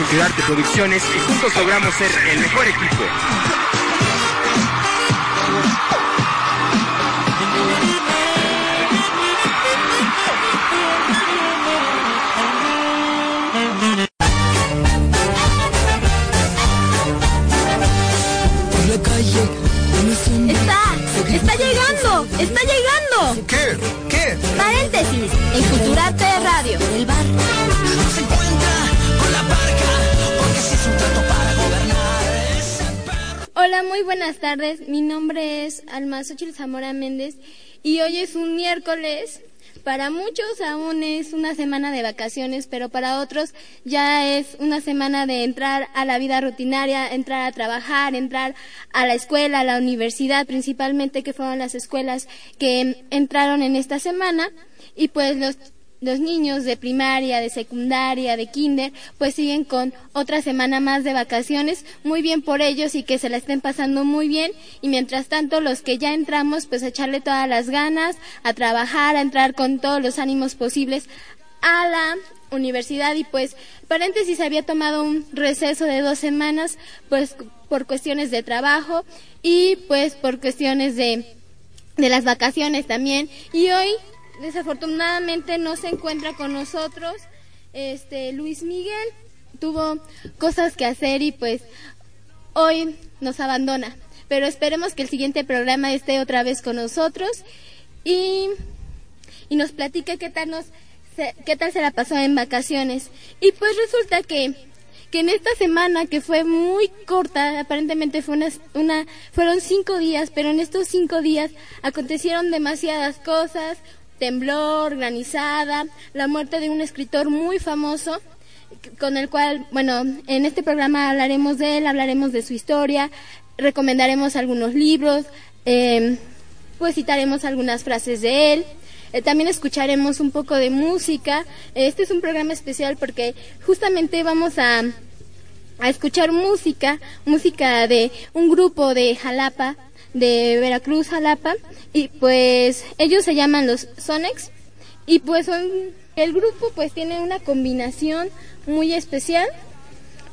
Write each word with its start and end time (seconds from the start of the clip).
Culturarte 0.00 0.42
Producciones 0.44 1.02
y 1.14 1.18
juntos 1.18 1.54
logramos 1.56 1.94
ser 1.94 2.10
el 2.32 2.40
mejor 2.40 2.66
equipo. 2.66 3.04
Muy 34.00 34.16
buenas 34.16 34.38
tardes. 34.38 34.88
Mi 34.88 35.02
nombre 35.02 35.66
es 35.66 35.82
Alma 35.92 36.24
Xochitl 36.24 36.54
Zamora 36.54 36.94
Méndez 36.94 37.36
y 37.82 38.00
hoy 38.00 38.16
es 38.16 38.34
un 38.34 38.56
miércoles. 38.56 39.42
Para 39.84 40.08
muchos 40.08 40.62
aún 40.66 41.02
es 41.02 41.34
una 41.34 41.54
semana 41.54 41.92
de 41.92 42.02
vacaciones, 42.02 42.66
pero 42.66 42.88
para 42.88 43.20
otros 43.20 43.52
ya 43.84 44.38
es 44.38 44.56
una 44.58 44.80
semana 44.80 45.26
de 45.26 45.44
entrar 45.44 45.88
a 45.92 46.06
la 46.06 46.18
vida 46.18 46.40
rutinaria, 46.40 47.12
entrar 47.12 47.46
a 47.46 47.52
trabajar, 47.52 48.14
entrar 48.14 48.54
a 48.94 49.06
la 49.06 49.12
escuela, 49.12 49.60
a 49.60 49.64
la 49.64 49.76
universidad, 49.76 50.46
principalmente 50.46 51.22
que 51.22 51.34
fueron 51.34 51.58
las 51.58 51.74
escuelas 51.74 52.26
que 52.58 53.04
entraron 53.10 53.62
en 53.62 53.76
esta 53.76 53.98
semana. 53.98 54.48
Y 54.96 55.08
pues 55.08 55.36
los 55.36 55.58
los 56.00 56.18
niños 56.18 56.64
de 56.64 56.76
primaria, 56.76 57.40
de 57.40 57.50
secundaria, 57.50 58.36
de 58.36 58.46
kinder, 58.46 58.92
pues 59.18 59.34
siguen 59.34 59.64
con 59.64 59.92
otra 60.12 60.40
semana 60.40 60.80
más 60.80 61.04
de 61.04 61.12
vacaciones, 61.12 61.84
muy 62.04 62.22
bien 62.22 62.42
por 62.42 62.62
ellos 62.62 62.94
y 62.94 63.02
que 63.02 63.18
se 63.18 63.28
la 63.28 63.36
estén 63.36 63.60
pasando 63.60 64.04
muy 64.04 64.28
bien. 64.28 64.52
Y 64.80 64.88
mientras 64.88 65.26
tanto, 65.26 65.60
los 65.60 65.82
que 65.82 65.98
ya 65.98 66.14
entramos, 66.14 66.66
pues 66.66 66.82
echarle 66.82 67.20
todas 67.20 67.48
las 67.48 67.68
ganas, 67.68 68.16
a 68.42 68.54
trabajar, 68.54 69.16
a 69.16 69.20
entrar 69.20 69.54
con 69.54 69.78
todos 69.78 70.02
los 70.02 70.18
ánimos 70.18 70.54
posibles 70.54 71.04
a 71.60 71.88
la 71.88 72.16
universidad. 72.50 73.14
Y 73.14 73.24
pues 73.24 73.56
paréntesis 73.86 74.40
había 74.40 74.62
tomado 74.62 75.02
un 75.02 75.26
receso 75.32 75.84
de 75.84 76.00
dos 76.00 76.18
semanas 76.18 76.78
pues 77.08 77.36
por 77.68 77.86
cuestiones 77.86 78.30
de 78.30 78.42
trabajo 78.42 79.04
y 79.42 79.76
pues 79.86 80.14
por 80.14 80.40
cuestiones 80.40 80.96
de 80.96 81.24
de 81.96 82.08
las 82.08 82.24
vacaciones 82.24 82.86
también. 82.86 83.28
Y 83.52 83.70
hoy 83.70 83.90
desafortunadamente 84.40 85.58
no 85.58 85.76
se 85.76 85.88
encuentra 85.88 86.34
con 86.34 86.52
nosotros. 86.52 87.14
Este 87.72 88.32
Luis 88.32 88.62
Miguel 88.62 89.08
tuvo 89.58 89.98
cosas 90.38 90.76
que 90.76 90.86
hacer 90.86 91.22
y 91.22 91.32
pues 91.32 91.62
hoy 92.52 92.96
nos 93.20 93.40
abandona. 93.40 93.96
Pero 94.28 94.46
esperemos 94.46 94.94
que 94.94 95.02
el 95.02 95.08
siguiente 95.08 95.44
programa 95.44 95.92
esté 95.92 96.20
otra 96.20 96.42
vez 96.42 96.62
con 96.62 96.76
nosotros 96.76 97.30
y, 98.04 98.46
y 99.48 99.56
nos 99.56 99.72
platique 99.72 100.18
qué 100.18 100.30
tal 100.30 100.50
nos 100.50 100.66
se- 101.16 101.34
qué 101.44 101.56
tal 101.56 101.72
se 101.72 101.82
la 101.82 101.90
pasó 101.90 102.16
en 102.16 102.34
vacaciones. 102.34 103.08
Y 103.40 103.52
pues 103.52 103.72
resulta 103.76 104.22
que 104.22 104.54
que 105.10 105.18
en 105.18 105.28
esta 105.28 105.50
semana 105.58 106.06
que 106.06 106.20
fue 106.20 106.44
muy 106.44 106.86
corta, 107.04 107.58
aparentemente 107.58 108.22
fue 108.22 108.36
una, 108.36 108.46
una, 108.74 109.06
fueron 109.32 109.60
cinco 109.60 109.98
días, 109.98 110.30
pero 110.32 110.50
en 110.50 110.60
estos 110.60 110.86
cinco 110.86 111.20
días 111.20 111.50
acontecieron 111.82 112.52
demasiadas 112.52 113.16
cosas, 113.16 113.78
temblor, 114.20 114.96
granizada, 114.96 115.86
la 116.12 116.28
muerte 116.28 116.60
de 116.60 116.70
un 116.70 116.80
escritor 116.80 117.30
muy 117.30 117.58
famoso, 117.58 118.20
con 119.00 119.16
el 119.16 119.28
cual, 119.28 119.66
bueno, 119.72 120.02
en 120.28 120.46
este 120.46 120.62
programa 120.62 121.10
hablaremos 121.10 121.58
de 121.58 121.78
él, 121.78 121.86
hablaremos 121.88 122.30
de 122.30 122.42
su 122.42 122.52
historia, 122.52 123.10
recomendaremos 123.58 124.36
algunos 124.36 124.74
libros, 124.74 125.24
eh, 125.64 126.18
pues 126.78 126.94
citaremos 126.94 127.44
algunas 127.44 127.82
frases 127.82 128.20
de 128.20 128.52
él. 128.52 128.64
Eh, 129.12 129.22
también 129.22 129.48
escucharemos 129.48 130.20
un 130.20 130.30
poco 130.30 130.54
de 130.54 130.70
música. 130.70 131.44
Este 131.74 132.04
es 132.04 132.10
un 132.10 132.20
programa 132.20 132.52
especial 132.52 132.96
porque 132.96 133.34
justamente 133.66 134.22
vamos 134.22 134.58
a, 134.58 134.82
a 135.80 135.88
escuchar 135.88 136.30
música, 136.30 137.00
música 137.24 137.88
de 137.88 138.12
un 138.34 138.50
grupo 138.50 138.94
de 138.94 139.16
Jalapa, 139.16 139.76
de 140.14 140.58
Veracruz, 140.60 141.08
Jalapa, 141.08 141.54
y 141.92 142.08
pues 142.08 142.84
ellos 142.98 143.24
se 143.24 143.34
llaman 143.34 143.66
los 143.66 143.88
Sonex, 143.96 144.50
y 145.06 145.20
pues 145.20 145.48
el 145.48 146.32
grupo 146.32 146.70
pues 146.74 146.92
tiene 146.92 147.20
una 147.20 147.38
combinación 147.40 148.28
muy 148.66 148.92
especial 148.92 149.48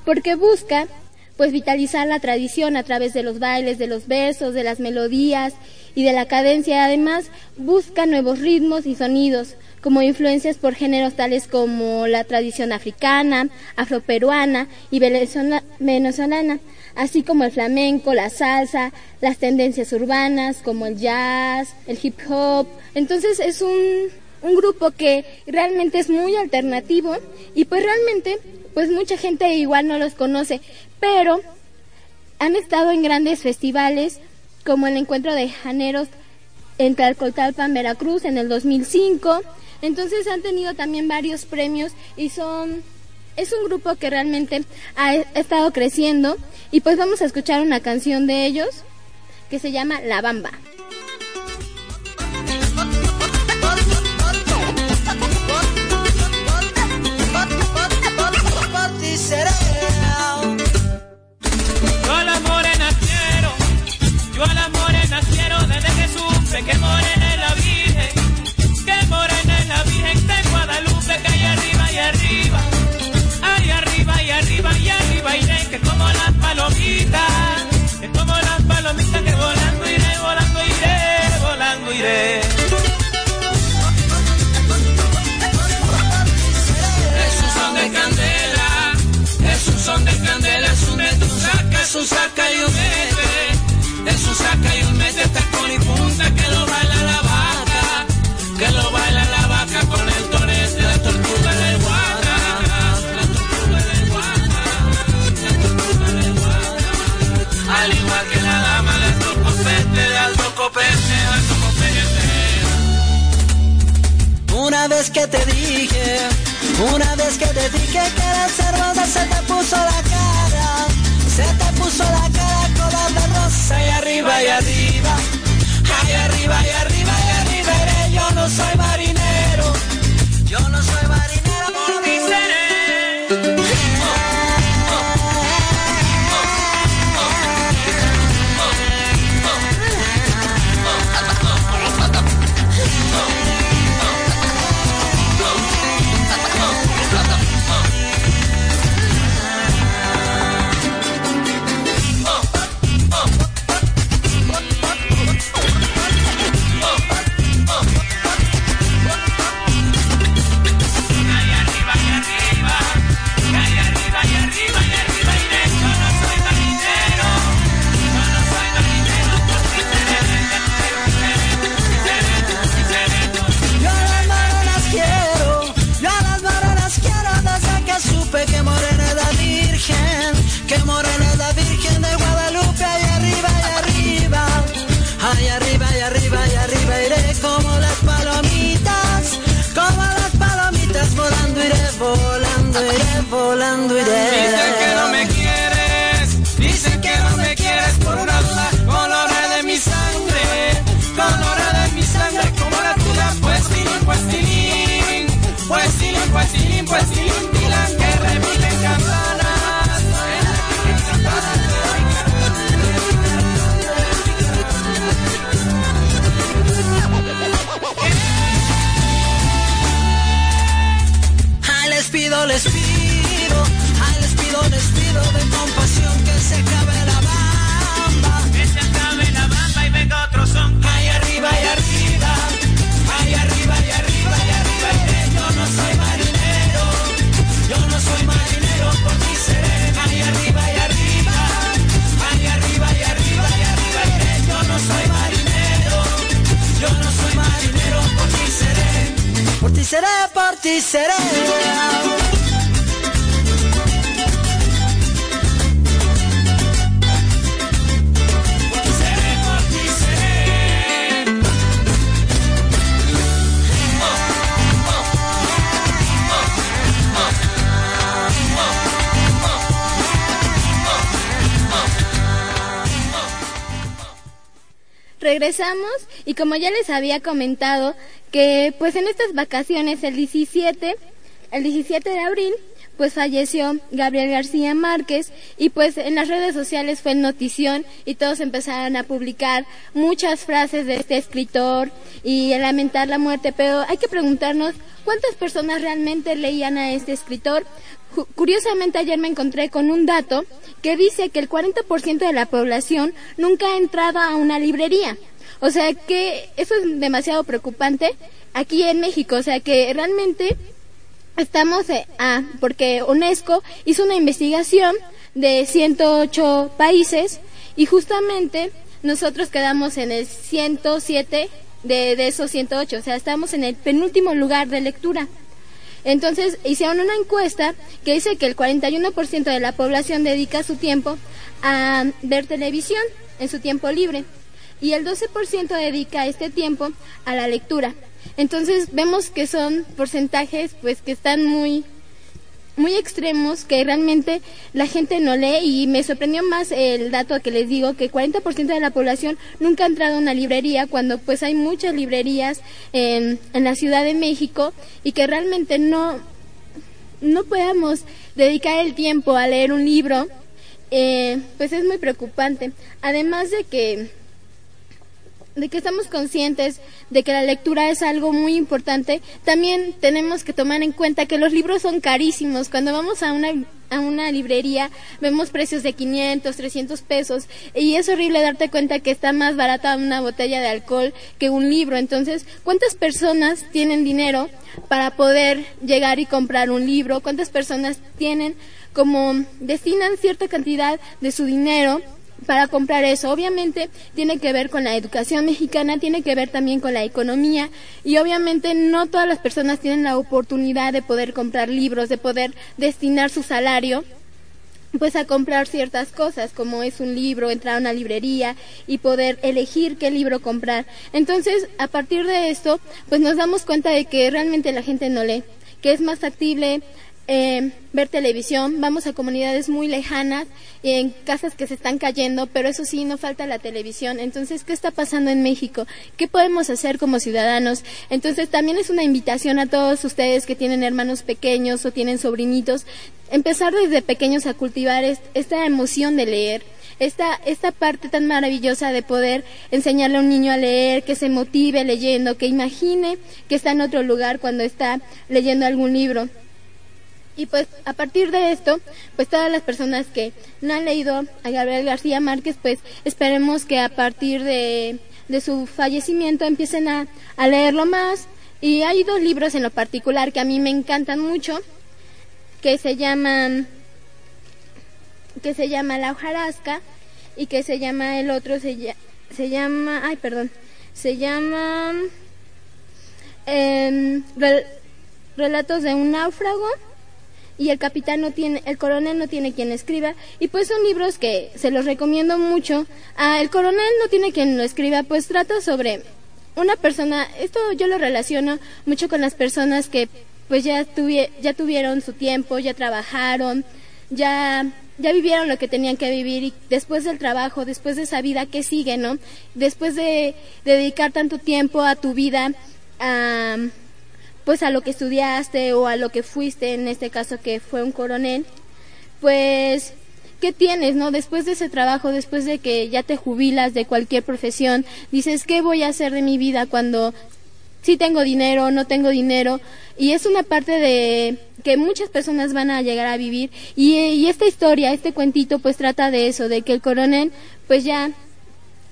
porque 0.05 0.35
busca 0.35 0.87
pues 1.37 1.51
vitalizar 1.51 2.07
la 2.07 2.19
tradición 2.19 2.75
a 2.75 2.83
través 2.83 3.13
de 3.13 3.23
los 3.23 3.39
bailes, 3.39 3.77
de 3.77 3.87
los 3.87 4.07
versos, 4.07 4.53
de 4.53 4.63
las 4.63 4.79
melodías 4.79 5.53
y 5.95 6.03
de 6.03 6.13
la 6.13 6.25
cadencia. 6.25 6.83
Además, 6.83 7.27
busca 7.55 8.05
nuevos 8.05 8.39
ritmos 8.39 8.85
y 8.85 8.95
sonidos, 8.95 9.55
como 9.81 10.01
influencias 10.01 10.57
por 10.57 10.73
géneros 10.73 11.13
tales 11.13 11.47
como 11.47 12.07
la 12.07 12.23
tradición 12.23 12.73
africana, 12.73 13.49
afroperuana 13.75 14.67
y 14.89 14.99
venezola- 14.99 15.63
venezolana, 15.79 16.59
así 16.95 17.21
como 17.21 17.43
el 17.43 17.51
flamenco, 17.51 18.13
la 18.15 18.29
salsa, 18.31 18.91
las 19.21 19.37
tendencias 19.37 19.93
urbanas 19.93 20.57
como 20.63 20.87
el 20.87 20.97
jazz, 20.97 21.69
el 21.85 21.99
hip 22.01 22.19
hop. 22.27 22.67
Entonces 22.95 23.39
es 23.39 23.61
un, 23.61 24.07
un 24.41 24.55
grupo 24.55 24.91
que 24.91 25.23
realmente 25.45 25.99
es 25.99 26.09
muy 26.09 26.35
alternativo 26.35 27.15
y 27.53 27.65
pues 27.65 27.83
realmente 27.83 28.39
pues 28.77 28.91
mucha 28.91 29.17
gente 29.17 29.55
igual 29.55 29.87
no 29.87 29.97
los 29.97 30.13
conoce, 30.13 30.61
pero 30.99 31.41
han 32.37 32.55
estado 32.55 32.91
en 32.91 33.01
grandes 33.01 33.39
festivales 33.39 34.19
como 34.63 34.85
el 34.85 34.97
encuentro 34.97 35.33
de 35.33 35.49
janeros 35.49 36.09
en 36.77 36.93
Tlalcotalpan, 36.93 37.73
Veracruz 37.73 38.23
en 38.23 38.37
el 38.37 38.49
2005. 38.49 39.41
Entonces 39.81 40.27
han 40.27 40.43
tenido 40.43 40.75
también 40.75 41.07
varios 41.07 41.45
premios 41.45 41.93
y 42.17 42.29
son 42.29 42.83
es 43.35 43.51
un 43.51 43.65
grupo 43.65 43.95
que 43.95 44.11
realmente 44.11 44.63
ha 44.95 45.07
ha 45.07 45.15
estado 45.39 45.73
creciendo 45.73 46.37
y 46.69 46.81
pues 46.81 46.97
vamos 46.97 47.23
a 47.23 47.25
escuchar 47.25 47.63
una 47.63 47.79
canción 47.79 48.27
de 48.27 48.45
ellos 48.45 48.83
que 49.49 49.57
se 49.57 49.71
llama 49.71 50.01
La 50.01 50.21
Bamba. 50.21 50.51
Yo 59.27 59.35
a 62.15 62.23
la 62.23 62.39
morena 62.39 62.87
quiero, 62.97 63.51
yo 64.33 64.43
a 64.45 64.53
la 64.53 64.69
morena 64.69 65.19
quiero 65.29 65.59
desde 65.67 65.89
que 65.97 66.63
que 66.63 66.77
morena 66.77 67.33
es 67.33 67.39
la 67.41 67.53
Virgen, 67.55 68.09
que 68.85 69.05
morena 69.07 69.59
es 69.59 69.67
la 69.67 69.83
Virgen 69.83 70.27
de 70.27 70.49
Guadalupe, 70.49 71.21
que 71.21 71.27
hay 71.27 71.43
arriba 71.43 71.91
y 71.91 71.97
arriba, 71.97 72.61
hay 73.41 73.69
arriba 73.69 74.23
y 74.23 74.31
arriba 74.31 74.77
y 74.79 74.89
arriba 74.89 75.35
iré, 75.35 75.67
que 75.71 75.79
como 75.81 76.07
las 76.07 76.31
palomitas, 76.39 77.65
que 77.99 78.09
como 78.09 78.33
las 78.33 78.61
palomitas 78.61 79.21
que 79.23 79.35
volando 79.35 79.89
iré, 79.89 80.17
volando 80.21 80.65
iré, 80.65 81.39
volando 81.41 81.93
iré. 81.93 82.56
Saca 94.37 94.75
y 94.75 94.81
un 94.83 94.97
mete, 94.97 95.23
está 95.23 95.41
con 95.51 95.71
y 95.71 95.79
punta 95.79 96.25
que 96.37 96.47
lo 96.53 96.65
baila 96.65 96.99
la 97.11 97.21
vaca, 97.31 98.05
que 98.59 98.69
lo 98.77 98.91
baila 98.91 99.23
la 99.35 99.47
vaca 99.47 99.79
con 99.93 100.05
el 100.17 100.23
torete, 100.33 100.81
la 100.81 100.97
tortuga 101.05 101.51
el 101.69 101.77
guaca, 101.85 102.35
la 103.17 103.25
tortuga 103.35 103.79
el 103.95 104.03
guaca, 104.11 104.63
la 105.43 105.51
tortuga 105.61 106.07
el 106.27 106.33
guaca, 106.41 106.91
al 107.79 107.89
igual 107.99 108.25
que 108.31 108.39
la 108.47 108.57
dama 108.67 108.93
de 109.01 109.05
alto 109.05 109.29
copete, 109.43 110.01
de 110.09 110.17
alto 110.17 110.47
copete, 110.55 111.07
de 111.11 111.27
alto 111.35 111.53
copete. 111.63 112.25
Una 114.67 114.87
vez 114.87 115.09
que 115.09 115.27
te 115.27 115.45
dije, 115.45 116.05
una 116.95 117.15
vez 117.15 117.37
que 117.37 117.47
te 117.47 117.69
dije 117.69 118.01
que 118.15 118.23
eras 118.33 118.59
hermosa, 118.59 119.05
se 119.05 119.23
te 119.31 119.41
puso 119.51 119.77
la 119.91 120.01
cara, 120.13 120.69
se 121.35 121.47
te 121.59 121.67
puso 121.79 122.03
la 122.03 122.29
cara 122.33 122.46
rosa 123.67 123.85
y 123.85 123.89
arriba 123.89 124.43
y 124.43 124.47
arriba, 124.47 125.15
y 126.07 126.11
arriba 126.11 126.55
y 126.65 126.69
arriba 126.69 126.86
volando 193.87 194.11
iré. 194.11 194.36
Regresamos 275.19 275.91
y 276.25 276.35
como 276.35 276.55
ya 276.55 276.71
les 276.71 276.89
había 276.89 277.19
comentado 277.19 277.95
que 278.31 278.73
pues 278.77 278.95
en 278.95 279.07
estas 279.07 279.33
vacaciones 279.33 280.03
el 280.03 280.15
17, 280.15 280.95
el 281.51 281.63
17 281.63 282.09
de 282.09 282.19
abril 282.19 282.53
pues 282.97 283.13
falleció 283.13 283.77
Gabriel 283.91 284.31
García 284.31 284.73
Márquez 284.73 285.31
y 285.57 285.69
pues 285.69 285.97
en 285.97 286.15
las 286.15 286.27
redes 286.27 286.55
sociales 286.55 287.01
fue 287.01 287.15
notición 287.15 287.85
y 288.05 288.15
todos 288.15 288.39
empezaron 288.39 288.95
a 288.95 289.03
publicar 289.03 289.65
muchas 289.93 290.41
frases 290.41 290.87
de 290.87 290.95
este 290.95 291.17
escritor 291.17 291.91
y 292.23 292.53
a 292.53 292.59
lamentar 292.59 293.07
la 293.07 293.19
muerte, 293.19 293.53
pero 293.55 293.85
hay 293.87 293.97
que 293.97 294.07
preguntarnos 294.07 294.73
cuántas 295.05 295.35
personas 295.35 295.81
realmente 295.81 296.35
leían 296.35 296.77
a 296.77 296.91
este 296.91 297.13
escritor. 297.13 297.65
Curiosamente 298.35 298.97
ayer 298.97 299.17
me 299.17 299.27
encontré 299.27 299.69
con 299.69 299.91
un 299.91 300.05
dato 300.05 300.45
que 300.81 300.97
dice 300.97 301.29
que 301.29 301.39
el 301.39 301.49
40% 301.49 302.17
de 302.17 302.33
la 302.33 302.45
población 302.45 303.13
nunca 303.37 303.67
ha 303.67 303.77
entrado 303.77 304.19
a 304.19 304.35
una 304.35 304.59
librería. 304.59 305.17
O 305.59 305.69
sea 305.71 305.93
que 305.93 306.49
eso 306.57 306.75
es 306.75 306.99
demasiado 306.99 307.43
preocupante 307.43 308.15
aquí 308.53 308.83
en 308.83 308.99
México. 308.99 309.35
O 309.35 309.43
sea 309.43 309.59
que 309.59 309.91
realmente 309.93 310.55
estamos, 311.35 311.89
eh, 311.89 312.07
ah, 312.19 312.43
porque 312.59 313.03
UNESCO 313.03 313.63
hizo 313.85 314.03
una 314.03 314.15
investigación 314.15 314.95
de 315.35 315.65
108 315.65 316.71
países 316.77 317.39
y 317.75 317.85
justamente 317.85 318.71
nosotros 319.03 319.49
quedamos 319.49 319.97
en 319.97 320.11
el 320.11 320.25
107 320.25 321.49
de, 321.83 322.15
de 322.15 322.27
esos 322.27 322.51
108. 322.51 322.97
O 322.97 323.01
sea, 323.01 323.15
estamos 323.15 323.53
en 323.53 323.63
el 323.63 323.75
penúltimo 323.75 324.33
lugar 324.33 324.67
de 324.67 324.81
lectura. 324.81 325.27
Entonces 326.03 326.57
hicieron 326.63 326.99
una 326.99 327.15
encuesta 327.15 327.75
que 328.03 328.13
dice 328.13 328.37
que 328.37 328.45
el 328.45 328.55
41% 328.55 329.43
de 329.43 329.59
la 329.59 329.71
población 329.71 330.23
dedica 330.23 330.63
su 330.63 330.75
tiempo 330.75 331.17
a 331.63 332.05
ver 332.21 332.45
televisión 332.45 333.01
en 333.39 333.49
su 333.49 333.59
tiempo 333.59 333.89
libre 333.91 334.23
y 334.79 334.93
el 334.93 335.05
12% 335.05 335.67
dedica 335.67 336.27
este 336.27 336.49
tiempo 336.49 336.89
a 337.25 337.35
la 337.35 337.47
lectura. 337.47 337.93
Entonces 338.35 338.89
vemos 338.91 339.29
que 339.29 339.47
son 339.47 339.85
porcentajes 339.95 340.75
pues 340.81 341.01
que 341.01 341.11
están 341.11 341.45
muy 341.45 341.83
muy 342.77 342.95
extremos 342.95 343.65
que 343.65 343.83
realmente 343.83 344.41
la 344.73 344.87
gente 344.87 345.19
no 345.19 345.35
lee 345.35 345.59
y 345.63 345.87
me 345.87 346.03
sorprendió 346.03 346.43
más 346.43 346.71
el 346.71 347.11
dato 347.11 347.39
que 347.41 347.51
les 347.51 347.67
digo 347.67 347.95
que 347.95 348.11
40% 348.11 348.67
de 348.67 348.79
la 348.79 348.91
población 348.91 349.37
nunca 349.59 349.83
ha 349.83 349.87
entrado 349.87 350.15
a 350.15 350.19
una 350.19 350.33
librería 350.33 350.87
cuando 350.87 351.17
pues 351.17 351.43
hay 351.43 351.55
muchas 351.55 351.93
librerías 351.93 352.61
en, 352.93 353.39
en 353.53 353.63
la 353.63 353.75
Ciudad 353.75 354.03
de 354.03 354.13
México 354.13 354.73
y 355.03 355.11
que 355.11 355.27
realmente 355.27 355.79
no 355.79 356.19
no 357.19 357.43
podamos 357.45 358.01
dedicar 358.35 358.85
el 358.85 358.93
tiempo 358.93 359.35
a 359.35 359.47
leer 359.47 359.73
un 359.73 359.83
libro 359.83 360.27
eh, 360.91 361.41
pues 361.57 361.73
es 361.73 361.83
muy 361.83 361.97
preocupante. 361.97 362.71
Además 363.01 363.51
de 363.51 363.63
que 363.63 364.09
de 365.57 365.69
que 365.69 365.77
estamos 365.77 366.07
conscientes 366.07 366.79
de 367.09 367.23
que 367.23 367.33
la 367.33 367.43
lectura 367.43 367.89
es 367.89 368.01
algo 368.01 368.31
muy 368.31 368.55
importante, 368.55 369.21
también 369.43 369.93
tenemos 369.99 370.43
que 370.43 370.53
tomar 370.53 370.83
en 370.83 370.91
cuenta 370.91 371.25
que 371.25 371.37
los 371.37 371.51
libros 371.51 371.81
son 371.81 371.99
carísimos. 371.99 372.69
Cuando 372.69 372.93
vamos 372.93 373.23
a 373.23 373.33
una, 373.33 373.49
a 373.89 373.99
una 373.99 374.31
librería 374.31 374.91
vemos 375.19 375.49
precios 375.49 375.81
de 375.81 375.93
500, 375.93 376.55
300 376.55 377.01
pesos 377.01 377.45
y 377.73 377.95
es 377.95 378.07
horrible 378.07 378.41
darte 378.41 378.69
cuenta 378.69 378.99
que 378.99 379.11
está 379.11 379.33
más 379.33 379.55
barata 379.55 379.97
una 379.97 380.21
botella 380.21 380.61
de 380.61 380.67
alcohol 380.67 381.13
que 381.39 381.49
un 381.49 381.69
libro. 381.69 381.97
Entonces, 381.97 382.45
¿cuántas 382.63 382.95
personas 382.95 383.65
tienen 383.71 384.03
dinero 384.03 384.49
para 384.87 385.15
poder 385.15 385.65
llegar 385.83 386.19
y 386.19 386.27
comprar 386.27 386.69
un 386.69 386.85
libro? 386.85 387.21
¿Cuántas 387.21 387.49
personas 387.49 387.97
tienen 388.17 388.55
como 388.93 389.45
destinan 389.59 390.17
cierta 390.17 390.47
cantidad 390.47 390.99
de 391.19 391.31
su 391.31 391.45
dinero 391.45 392.01
para 392.45 392.67
comprar 392.67 393.03
eso. 393.03 393.31
Obviamente 393.31 393.89
tiene 394.15 394.39
que 394.39 394.53
ver 394.53 394.69
con 394.69 394.83
la 394.83 394.95
educación 394.95 395.45
mexicana, 395.45 395.97
tiene 395.97 396.21
que 396.21 396.35
ver 396.35 396.49
también 396.49 396.79
con 396.79 396.93
la 396.93 397.03
economía 397.03 397.69
y 398.03 398.17
obviamente 398.17 398.73
no 398.73 399.07
todas 399.07 399.27
las 399.27 399.39
personas 399.39 399.79
tienen 399.79 400.03
la 400.03 400.17
oportunidad 400.17 400.93
de 400.93 401.01
poder 401.01 401.33
comprar 401.33 401.69
libros, 401.69 402.09
de 402.09 402.17
poder 402.17 402.53
destinar 402.77 403.29
su 403.29 403.43
salario 403.43 404.03
pues 404.97 405.15
a 405.15 405.25
comprar 405.25 405.67
ciertas 405.67 406.09
cosas 406.09 406.51
como 406.53 406.81
es 406.81 406.99
un 406.99 407.13
libro, 407.13 407.51
entrar 407.51 407.75
a 407.75 407.79
una 407.79 407.93
librería 407.93 408.55
y 408.87 408.99
poder 408.99 409.37
elegir 409.41 409.97
qué 409.97 410.11
libro 410.11 410.41
comprar. 410.41 410.85
Entonces, 411.13 411.67
a 411.77 411.87
partir 411.87 412.25
de 412.25 412.49
esto, 412.49 412.79
pues 413.09 413.21
nos 413.21 413.35
damos 413.35 413.63
cuenta 413.63 413.89
de 413.89 414.05
que 414.05 414.31
realmente 414.31 414.71
la 414.71 414.81
gente 414.81 415.09
no 415.09 415.23
lee, 415.23 415.43
que 415.81 415.91
es 415.91 416.01
más 416.01 416.19
factible 416.19 416.81
eh, 417.27 417.71
ver 417.91 418.07
televisión, 418.07 418.79
vamos 418.79 419.05
a 419.05 419.13
comunidades 419.13 419.67
muy 419.67 419.87
lejanas, 419.87 420.47
en 420.81 421.09
casas 421.25 421.55
que 421.55 421.67
se 421.67 421.73
están 421.73 421.97
cayendo, 421.97 422.47
pero 422.47 422.69
eso 422.69 422.85
sí, 422.85 423.03
no 423.03 423.17
falta 423.17 423.45
la 423.47 423.59
televisión. 423.59 424.19
Entonces, 424.19 424.63
¿qué 424.63 424.71
está 424.71 424.91
pasando 424.91 425.29
en 425.29 425.43
México? 425.43 425.85
¿Qué 426.15 426.27
podemos 426.27 426.69
hacer 426.69 426.97
como 426.97 427.19
ciudadanos? 427.19 427.83
Entonces, 428.09 428.49
también 428.49 428.77
es 428.77 428.89
una 428.89 429.03
invitación 429.03 429.59
a 429.59 429.67
todos 429.67 430.05
ustedes 430.05 430.45
que 430.45 430.55
tienen 430.55 430.83
hermanos 430.83 431.23
pequeños 431.23 431.85
o 431.85 431.91
tienen 431.91 432.17
sobrinitos, 432.17 432.85
empezar 433.29 433.73
desde 433.73 434.01
pequeños 434.01 434.45
a 434.45 434.53
cultivar 434.53 435.03
est 435.03 435.21
esta 435.33 435.65
emoción 435.65 436.15
de 436.15 436.25
leer. 436.25 436.63
Esta, 436.99 437.39
esta 437.45 437.71
parte 437.71 438.09
tan 438.09 438.25
maravillosa 438.25 438.91
de 438.91 439.03
poder 439.03 439.43
enseñarle 439.69 440.17
a 440.17 440.21
un 440.21 440.29
niño 440.29 440.51
a 440.51 440.57
leer, 440.57 441.03
que 441.03 441.13
se 441.13 441.29
motive 441.29 441.83
leyendo, 441.83 442.37
que 442.37 442.47
imagine 442.47 443.19
que 443.47 443.53
está 443.53 443.71
en 443.71 443.81
otro 443.81 444.01
lugar 444.01 444.39
cuando 444.39 444.63
está 444.63 444.99
leyendo 445.29 445.67
algún 445.67 445.93
libro. 445.93 446.27
Y 447.37 447.45
pues 447.45 447.67
a 447.85 447.93
partir 447.93 448.31
de 448.31 448.51
esto, 448.51 448.79
pues 449.15 449.27
todas 449.27 449.51
las 449.51 449.61
personas 449.61 450.07
que 450.07 450.33
no 450.59 450.73
han 450.73 450.85
leído 450.85 451.23
a 451.43 451.49
Gabriel 451.51 451.85
García 451.85 452.19
Márquez, 452.19 452.55
pues 452.61 452.79
esperemos 453.05 453.63
que 453.65 453.79
a 453.79 453.89
partir 453.89 454.43
de, 454.43 454.97
de 455.27 455.41
su 455.41 455.67
fallecimiento 455.67 456.45
empiecen 456.45 456.87
a, 456.87 457.07
a 457.37 457.47
leerlo 457.47 457.85
más. 457.85 458.27
Y 458.59 458.81
hay 458.81 459.03
dos 459.03 459.21
libros 459.21 459.53
en 459.53 459.61
lo 459.61 459.69
particular 459.69 460.33
que 460.33 460.39
a 460.39 460.43
mí 460.45 460.59
me 460.59 460.71
encantan 460.71 461.19
mucho, 461.19 461.59
que 462.59 462.79
se 462.79 462.95
llaman, 462.95 463.67
que 465.43 465.53
se 465.53 465.69
llama 465.69 465.99
La 465.99 466.11
hojarasca 466.13 466.81
y 467.35 467.45
que 467.45 467.61
se 467.61 467.77
llama 467.77 468.19
el 468.19 468.31
otro, 468.31 468.59
se, 468.59 468.95
se 469.35 469.49
llama, 469.49 470.01
ay 470.03 470.15
perdón, 470.15 470.49
se 470.95 471.17
llama 471.17 471.93
em, 473.45 474.23
Rel- 474.37 474.65
Relatos 475.37 475.83
de 475.83 475.93
un 475.93 476.09
náufrago 476.09 476.67
y 477.57 477.69
el 477.69 477.79
capitán 477.79 478.21
no 478.21 478.31
tiene, 478.31 478.61
el 478.65 478.77
coronel 478.77 479.17
no 479.17 479.27
tiene 479.27 479.53
quien 479.53 479.71
escriba 479.71 480.13
y 480.39 480.47
pues 480.47 480.67
son 480.67 480.83
libros 480.83 481.17
que 481.17 481.51
se 481.55 481.71
los 481.71 481.85
recomiendo 481.85 482.37
mucho. 482.37 482.85
Ah, 483.15 483.41
el 483.41 483.49
coronel 483.49 483.91
no 484.01 484.09
tiene 484.09 484.31
quien 484.31 484.57
lo 484.57 484.63
escriba, 484.63 485.03
pues 485.03 485.27
trata 485.27 485.61
sobre 485.61 486.03
una 486.55 486.75
persona, 486.75 487.27
esto 487.39 487.59
yo 487.73 487.87
lo 487.87 487.97
relaciono 487.97 488.59
mucho 488.85 489.09
con 489.09 489.21
las 489.21 489.35
personas 489.35 489.87
que 489.87 490.09
pues 490.47 490.63
ya, 490.63 490.85
ya 491.41 491.53
tuvieron 491.53 492.01
su 492.01 492.13
tiempo, 492.13 492.57
ya 492.59 492.73
trabajaron, 492.73 493.65
ya, 494.09 494.65
ya 494.97 495.11
vivieron 495.11 495.49
lo 495.49 495.57
que 495.57 495.67
tenían 495.67 495.97
que 495.97 496.09
vivir 496.09 496.43
y 496.43 496.53
después 496.69 497.03
del 497.03 497.19
trabajo, 497.19 497.65
después 497.65 497.95
de 497.95 498.03
esa 498.03 498.21
vida 498.21 498.45
que 498.45 498.63
sigue, 498.63 498.97
¿no? 498.97 499.17
Después 499.55 499.95
de, 499.95 500.35
dedicar 500.63 501.11
tanto 501.11 501.37
tiempo 501.37 501.81
a 501.81 501.95
tu 501.95 502.13
vida, 502.13 502.53
a, 502.99 503.57
pues 504.47 504.63
a 504.63 504.69
lo 504.69 504.79
que 504.79 504.91
estudiaste 504.91 505.73
o 505.73 505.87
a 505.87 505.97
lo 505.97 506.07
que 506.07 506.23
fuiste, 506.23 506.73
en 506.73 506.87
este 506.87 507.09
caso 507.09 507.37
que 507.37 507.59
fue 507.59 507.83
un 507.83 507.91
coronel, 507.91 508.45
pues 509.19 509.91
¿qué 510.39 510.53
tienes, 510.53 510.95
no? 510.95 511.11
Después 511.11 511.43
de 511.43 511.51
ese 511.51 511.67
trabajo, 511.67 512.13
después 512.13 512.45
de 512.45 512.59
que 512.59 512.87
ya 512.87 513.03
te 513.03 513.17
jubilas 513.17 513.73
de 513.73 513.83
cualquier 513.83 514.23
profesión, 514.23 514.85
dices, 515.11 515.43
¿qué 515.43 515.59
voy 515.59 515.83
a 515.83 515.89
hacer 515.89 516.13
de 516.13 516.21
mi 516.21 516.37
vida 516.37 516.65
cuando 516.65 517.13
sí 517.81 517.97
tengo 517.97 518.21
dinero, 518.21 518.71
no 518.71 518.87
tengo 518.87 519.09
dinero? 519.09 519.59
Y 519.97 520.13
es 520.13 520.25
una 520.25 520.43
parte 520.43 520.79
de 520.79 521.39
que 521.65 521.75
muchas 521.75 522.07
personas 522.07 522.53
van 522.53 522.71
a 522.71 522.81
llegar 522.81 523.07
a 523.07 523.17
vivir 523.17 523.49
y, 523.75 523.97
y 523.97 524.27
esta 524.27 524.47
historia, 524.47 524.93
este 524.93 525.11
cuentito, 525.11 525.59
pues 525.59 525.75
trata 525.75 526.09
de 526.09 526.29
eso, 526.29 526.47
de 526.47 526.61
que 526.61 526.71
el 526.71 526.81
coronel, 526.81 527.33
pues 527.67 527.83
ya 527.83 528.11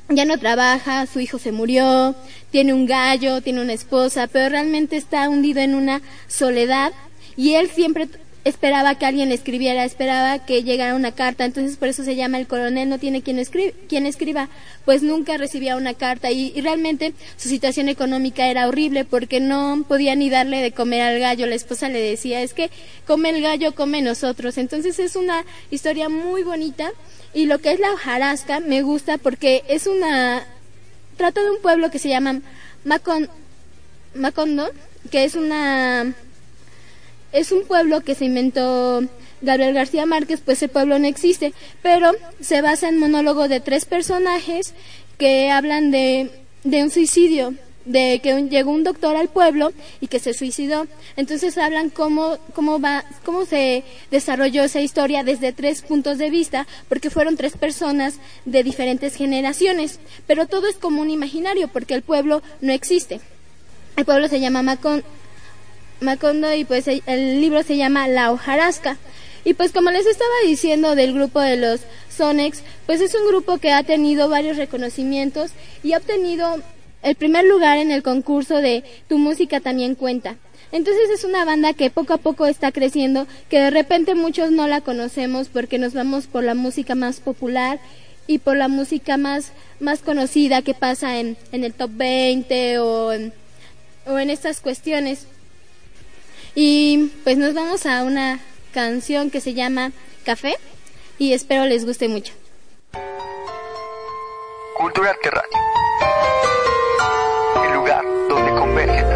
ya 0.09 0.25
no 0.25 0.37
trabaja, 0.37 1.05
su 1.07 1.19
hijo 1.19 1.39
se 1.39 1.51
murió, 1.51 2.15
tiene 2.51 2.73
un 2.73 2.85
gallo, 2.85 3.41
tiene 3.41 3.61
una 3.61 3.73
esposa, 3.73 4.27
pero 4.27 4.49
realmente 4.49 4.97
está 4.97 5.27
hundido 5.29 5.61
en 5.61 5.75
una 5.75 6.01
soledad 6.27 6.91
y 7.35 7.53
él 7.55 7.69
siempre 7.69 8.07
esperaba 8.45 8.93
que 8.93 9.07
alguien 9.07 9.29
le 9.29 9.35
escribiera, 9.35 9.83
esperaba 9.83 10.45
que 10.45 10.63
llegara 10.63 10.93
una 10.93 11.11
carta, 11.11 11.45
entonces 11.45 11.77
por 11.77 11.87
eso 11.87 12.03
se 12.03 12.15
llama 12.15 12.37
el 12.37 12.45
coronel, 12.45 12.87
no 12.87 12.99
tiene 12.99 13.23
quien, 13.23 13.39
escribe, 13.39 13.73
quien 13.89 14.05
escriba, 14.05 14.49
pues 14.85 15.01
nunca 15.01 15.35
recibía 15.37 15.75
una 15.75 15.95
carta 15.95 16.29
y, 16.29 16.61
realmente 16.61 17.15
su 17.37 17.49
situación 17.49 17.89
económica 17.89 18.47
era 18.47 18.67
horrible 18.67 19.03
porque 19.03 19.39
no 19.39 19.83
podía 19.87 20.15
ni 20.15 20.29
darle 20.29 20.61
de 20.61 20.71
comer 20.71 21.01
al 21.01 21.19
gallo, 21.19 21.47
la 21.47 21.55
esposa 21.55 21.89
le 21.89 21.99
decía, 21.99 22.43
es 22.43 22.53
que 22.53 22.69
come 23.07 23.31
el 23.31 23.41
gallo, 23.41 23.73
come 23.73 24.03
nosotros, 24.03 24.59
entonces 24.59 24.99
es 24.99 25.15
una 25.15 25.43
historia 25.71 26.07
muy 26.07 26.43
bonita 26.43 26.91
y 27.33 27.47
lo 27.47 27.57
que 27.57 27.71
es 27.71 27.79
la 27.79 27.93
hojarasca 27.93 28.59
me 28.59 28.83
gusta 28.83 29.17
porque 29.17 29.63
es 29.67 29.87
una, 29.87 30.45
trata 31.17 31.41
de 31.41 31.49
un 31.49 31.61
pueblo 31.63 31.89
que 31.89 31.97
se 31.97 32.09
llama 32.09 32.41
Macon, 32.83 33.27
Macondo, 34.13 34.69
que 35.09 35.23
es 35.23 35.33
una 35.33 36.13
es 37.35 37.51
un 37.51 37.65
pueblo 37.65 38.01
que 38.01 38.15
se 38.15 38.25
inventó 38.25 39.03
Gabriel 39.41 39.73
García 39.73 40.05
Márquez, 40.05 40.39
pues 40.43 40.63
el 40.63 40.69
pueblo 40.69 40.97
no 40.97 41.05
existe, 41.05 41.53
pero 41.81 42.11
se 42.39 42.61
basa 42.61 42.87
en 42.87 42.97
monólogo 42.97 43.49
de 43.49 43.59
tres 43.59 43.83
personajes 43.83 44.73
que 45.17 45.51
hablan 45.51 45.91
de, 45.91 46.31
de 46.63 46.83
un 46.83 46.89
suicidio, 46.89 47.53
de 47.83 48.21
que 48.23 48.33
llegó 48.49 48.71
un 48.71 48.85
doctor 48.85 49.17
al 49.17 49.27
pueblo 49.27 49.73
y 49.99 50.07
que 50.07 50.19
se 50.19 50.33
suicidó. 50.33 50.87
Entonces 51.17 51.57
hablan 51.57 51.89
cómo, 51.89 52.37
cómo, 52.53 52.79
va, 52.79 53.03
cómo 53.25 53.45
se 53.45 53.83
desarrolló 54.11 54.63
esa 54.63 54.79
historia 54.79 55.25
desde 55.25 55.51
tres 55.51 55.81
puntos 55.81 56.17
de 56.17 56.29
vista, 56.29 56.65
porque 56.87 57.09
fueron 57.09 57.35
tres 57.35 57.57
personas 57.57 58.15
de 58.45 58.63
diferentes 58.63 59.15
generaciones, 59.15 59.99
pero 60.25 60.47
todo 60.47 60.67
es 60.67 60.77
como 60.77 61.01
un 61.01 61.09
imaginario, 61.09 61.67
porque 61.67 61.95
el 61.95 62.01
pueblo 62.01 62.41
no 62.61 62.71
existe. 62.71 63.19
El 63.97 64.05
pueblo 64.05 64.29
se 64.29 64.39
llama 64.39 64.61
Macon, 64.61 65.03
Macondo 66.01 66.53
y 66.53 66.65
pues 66.65 66.87
el 66.87 67.41
libro 67.41 67.63
se 67.63 67.77
llama 67.77 68.07
La 68.07 68.31
hojarasca. 68.31 68.97
Y 69.43 69.53
pues 69.53 69.71
como 69.71 69.91
les 69.91 70.05
estaba 70.05 70.33
diciendo 70.45 70.95
del 70.95 71.13
grupo 71.13 71.39
de 71.39 71.57
los 71.57 71.81
Sonex, 72.09 72.63
pues 72.85 73.01
es 73.01 73.13
un 73.13 73.27
grupo 73.27 73.59
que 73.59 73.71
ha 73.71 73.83
tenido 73.83 74.27
varios 74.27 74.57
reconocimientos 74.57 75.51
y 75.83 75.93
ha 75.93 75.97
obtenido 75.97 76.59
el 77.03 77.15
primer 77.15 77.45
lugar 77.45 77.77
en 77.77 77.91
el 77.91 78.01
concurso 78.01 78.57
de 78.57 78.83
Tu 79.07 79.19
música 79.19 79.59
también 79.59 79.93
cuenta. 79.93 80.35
Entonces 80.71 81.09
es 81.11 81.23
una 81.23 81.45
banda 81.45 81.73
que 81.73 81.91
poco 81.91 82.13
a 82.13 82.17
poco 82.17 82.47
está 82.47 82.71
creciendo, 82.71 83.27
que 83.49 83.59
de 83.59 83.69
repente 83.69 84.15
muchos 84.15 84.51
no 84.51 84.67
la 84.67 84.81
conocemos 84.81 85.47
porque 85.47 85.77
nos 85.77 85.93
vamos 85.93 86.25
por 86.25 86.43
la 86.43 86.55
música 86.55 86.95
más 86.95 87.19
popular 87.19 87.79
y 88.25 88.39
por 88.39 88.57
la 88.57 88.67
música 88.67 89.17
más, 89.17 89.51
más 89.79 89.99
conocida 89.99 90.63
que 90.63 90.73
pasa 90.73 91.19
en, 91.19 91.37
en 91.51 91.63
el 91.63 91.73
top 91.73 91.91
20 91.93 92.79
o 92.79 93.11
o 94.05 94.19
en 94.19 94.29
estas 94.29 94.61
cuestiones. 94.61 95.27
Y 96.55 97.11
pues 97.25 97.37
nos 97.37 97.53
vamos 97.53 97.85
a 97.85 98.03
una 98.03 98.39
canción 98.73 99.29
que 99.29 99.41
se 99.41 99.53
llama 99.53 99.91
Café 100.25 100.55
y 101.19 101.33
espero 101.33 101.65
les 101.65 101.85
guste 101.85 102.07
mucho. 102.07 102.33
Cultura 104.77 105.13
Radio. 105.23 105.49
El 107.67 107.73
lugar 107.73 108.05
donde 108.29 108.51
convergen 108.51 109.14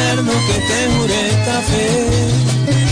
eterno 0.00 0.32
que 0.46 0.54
te 0.54 0.88
juré 0.94 1.22
fe. 1.62 2.89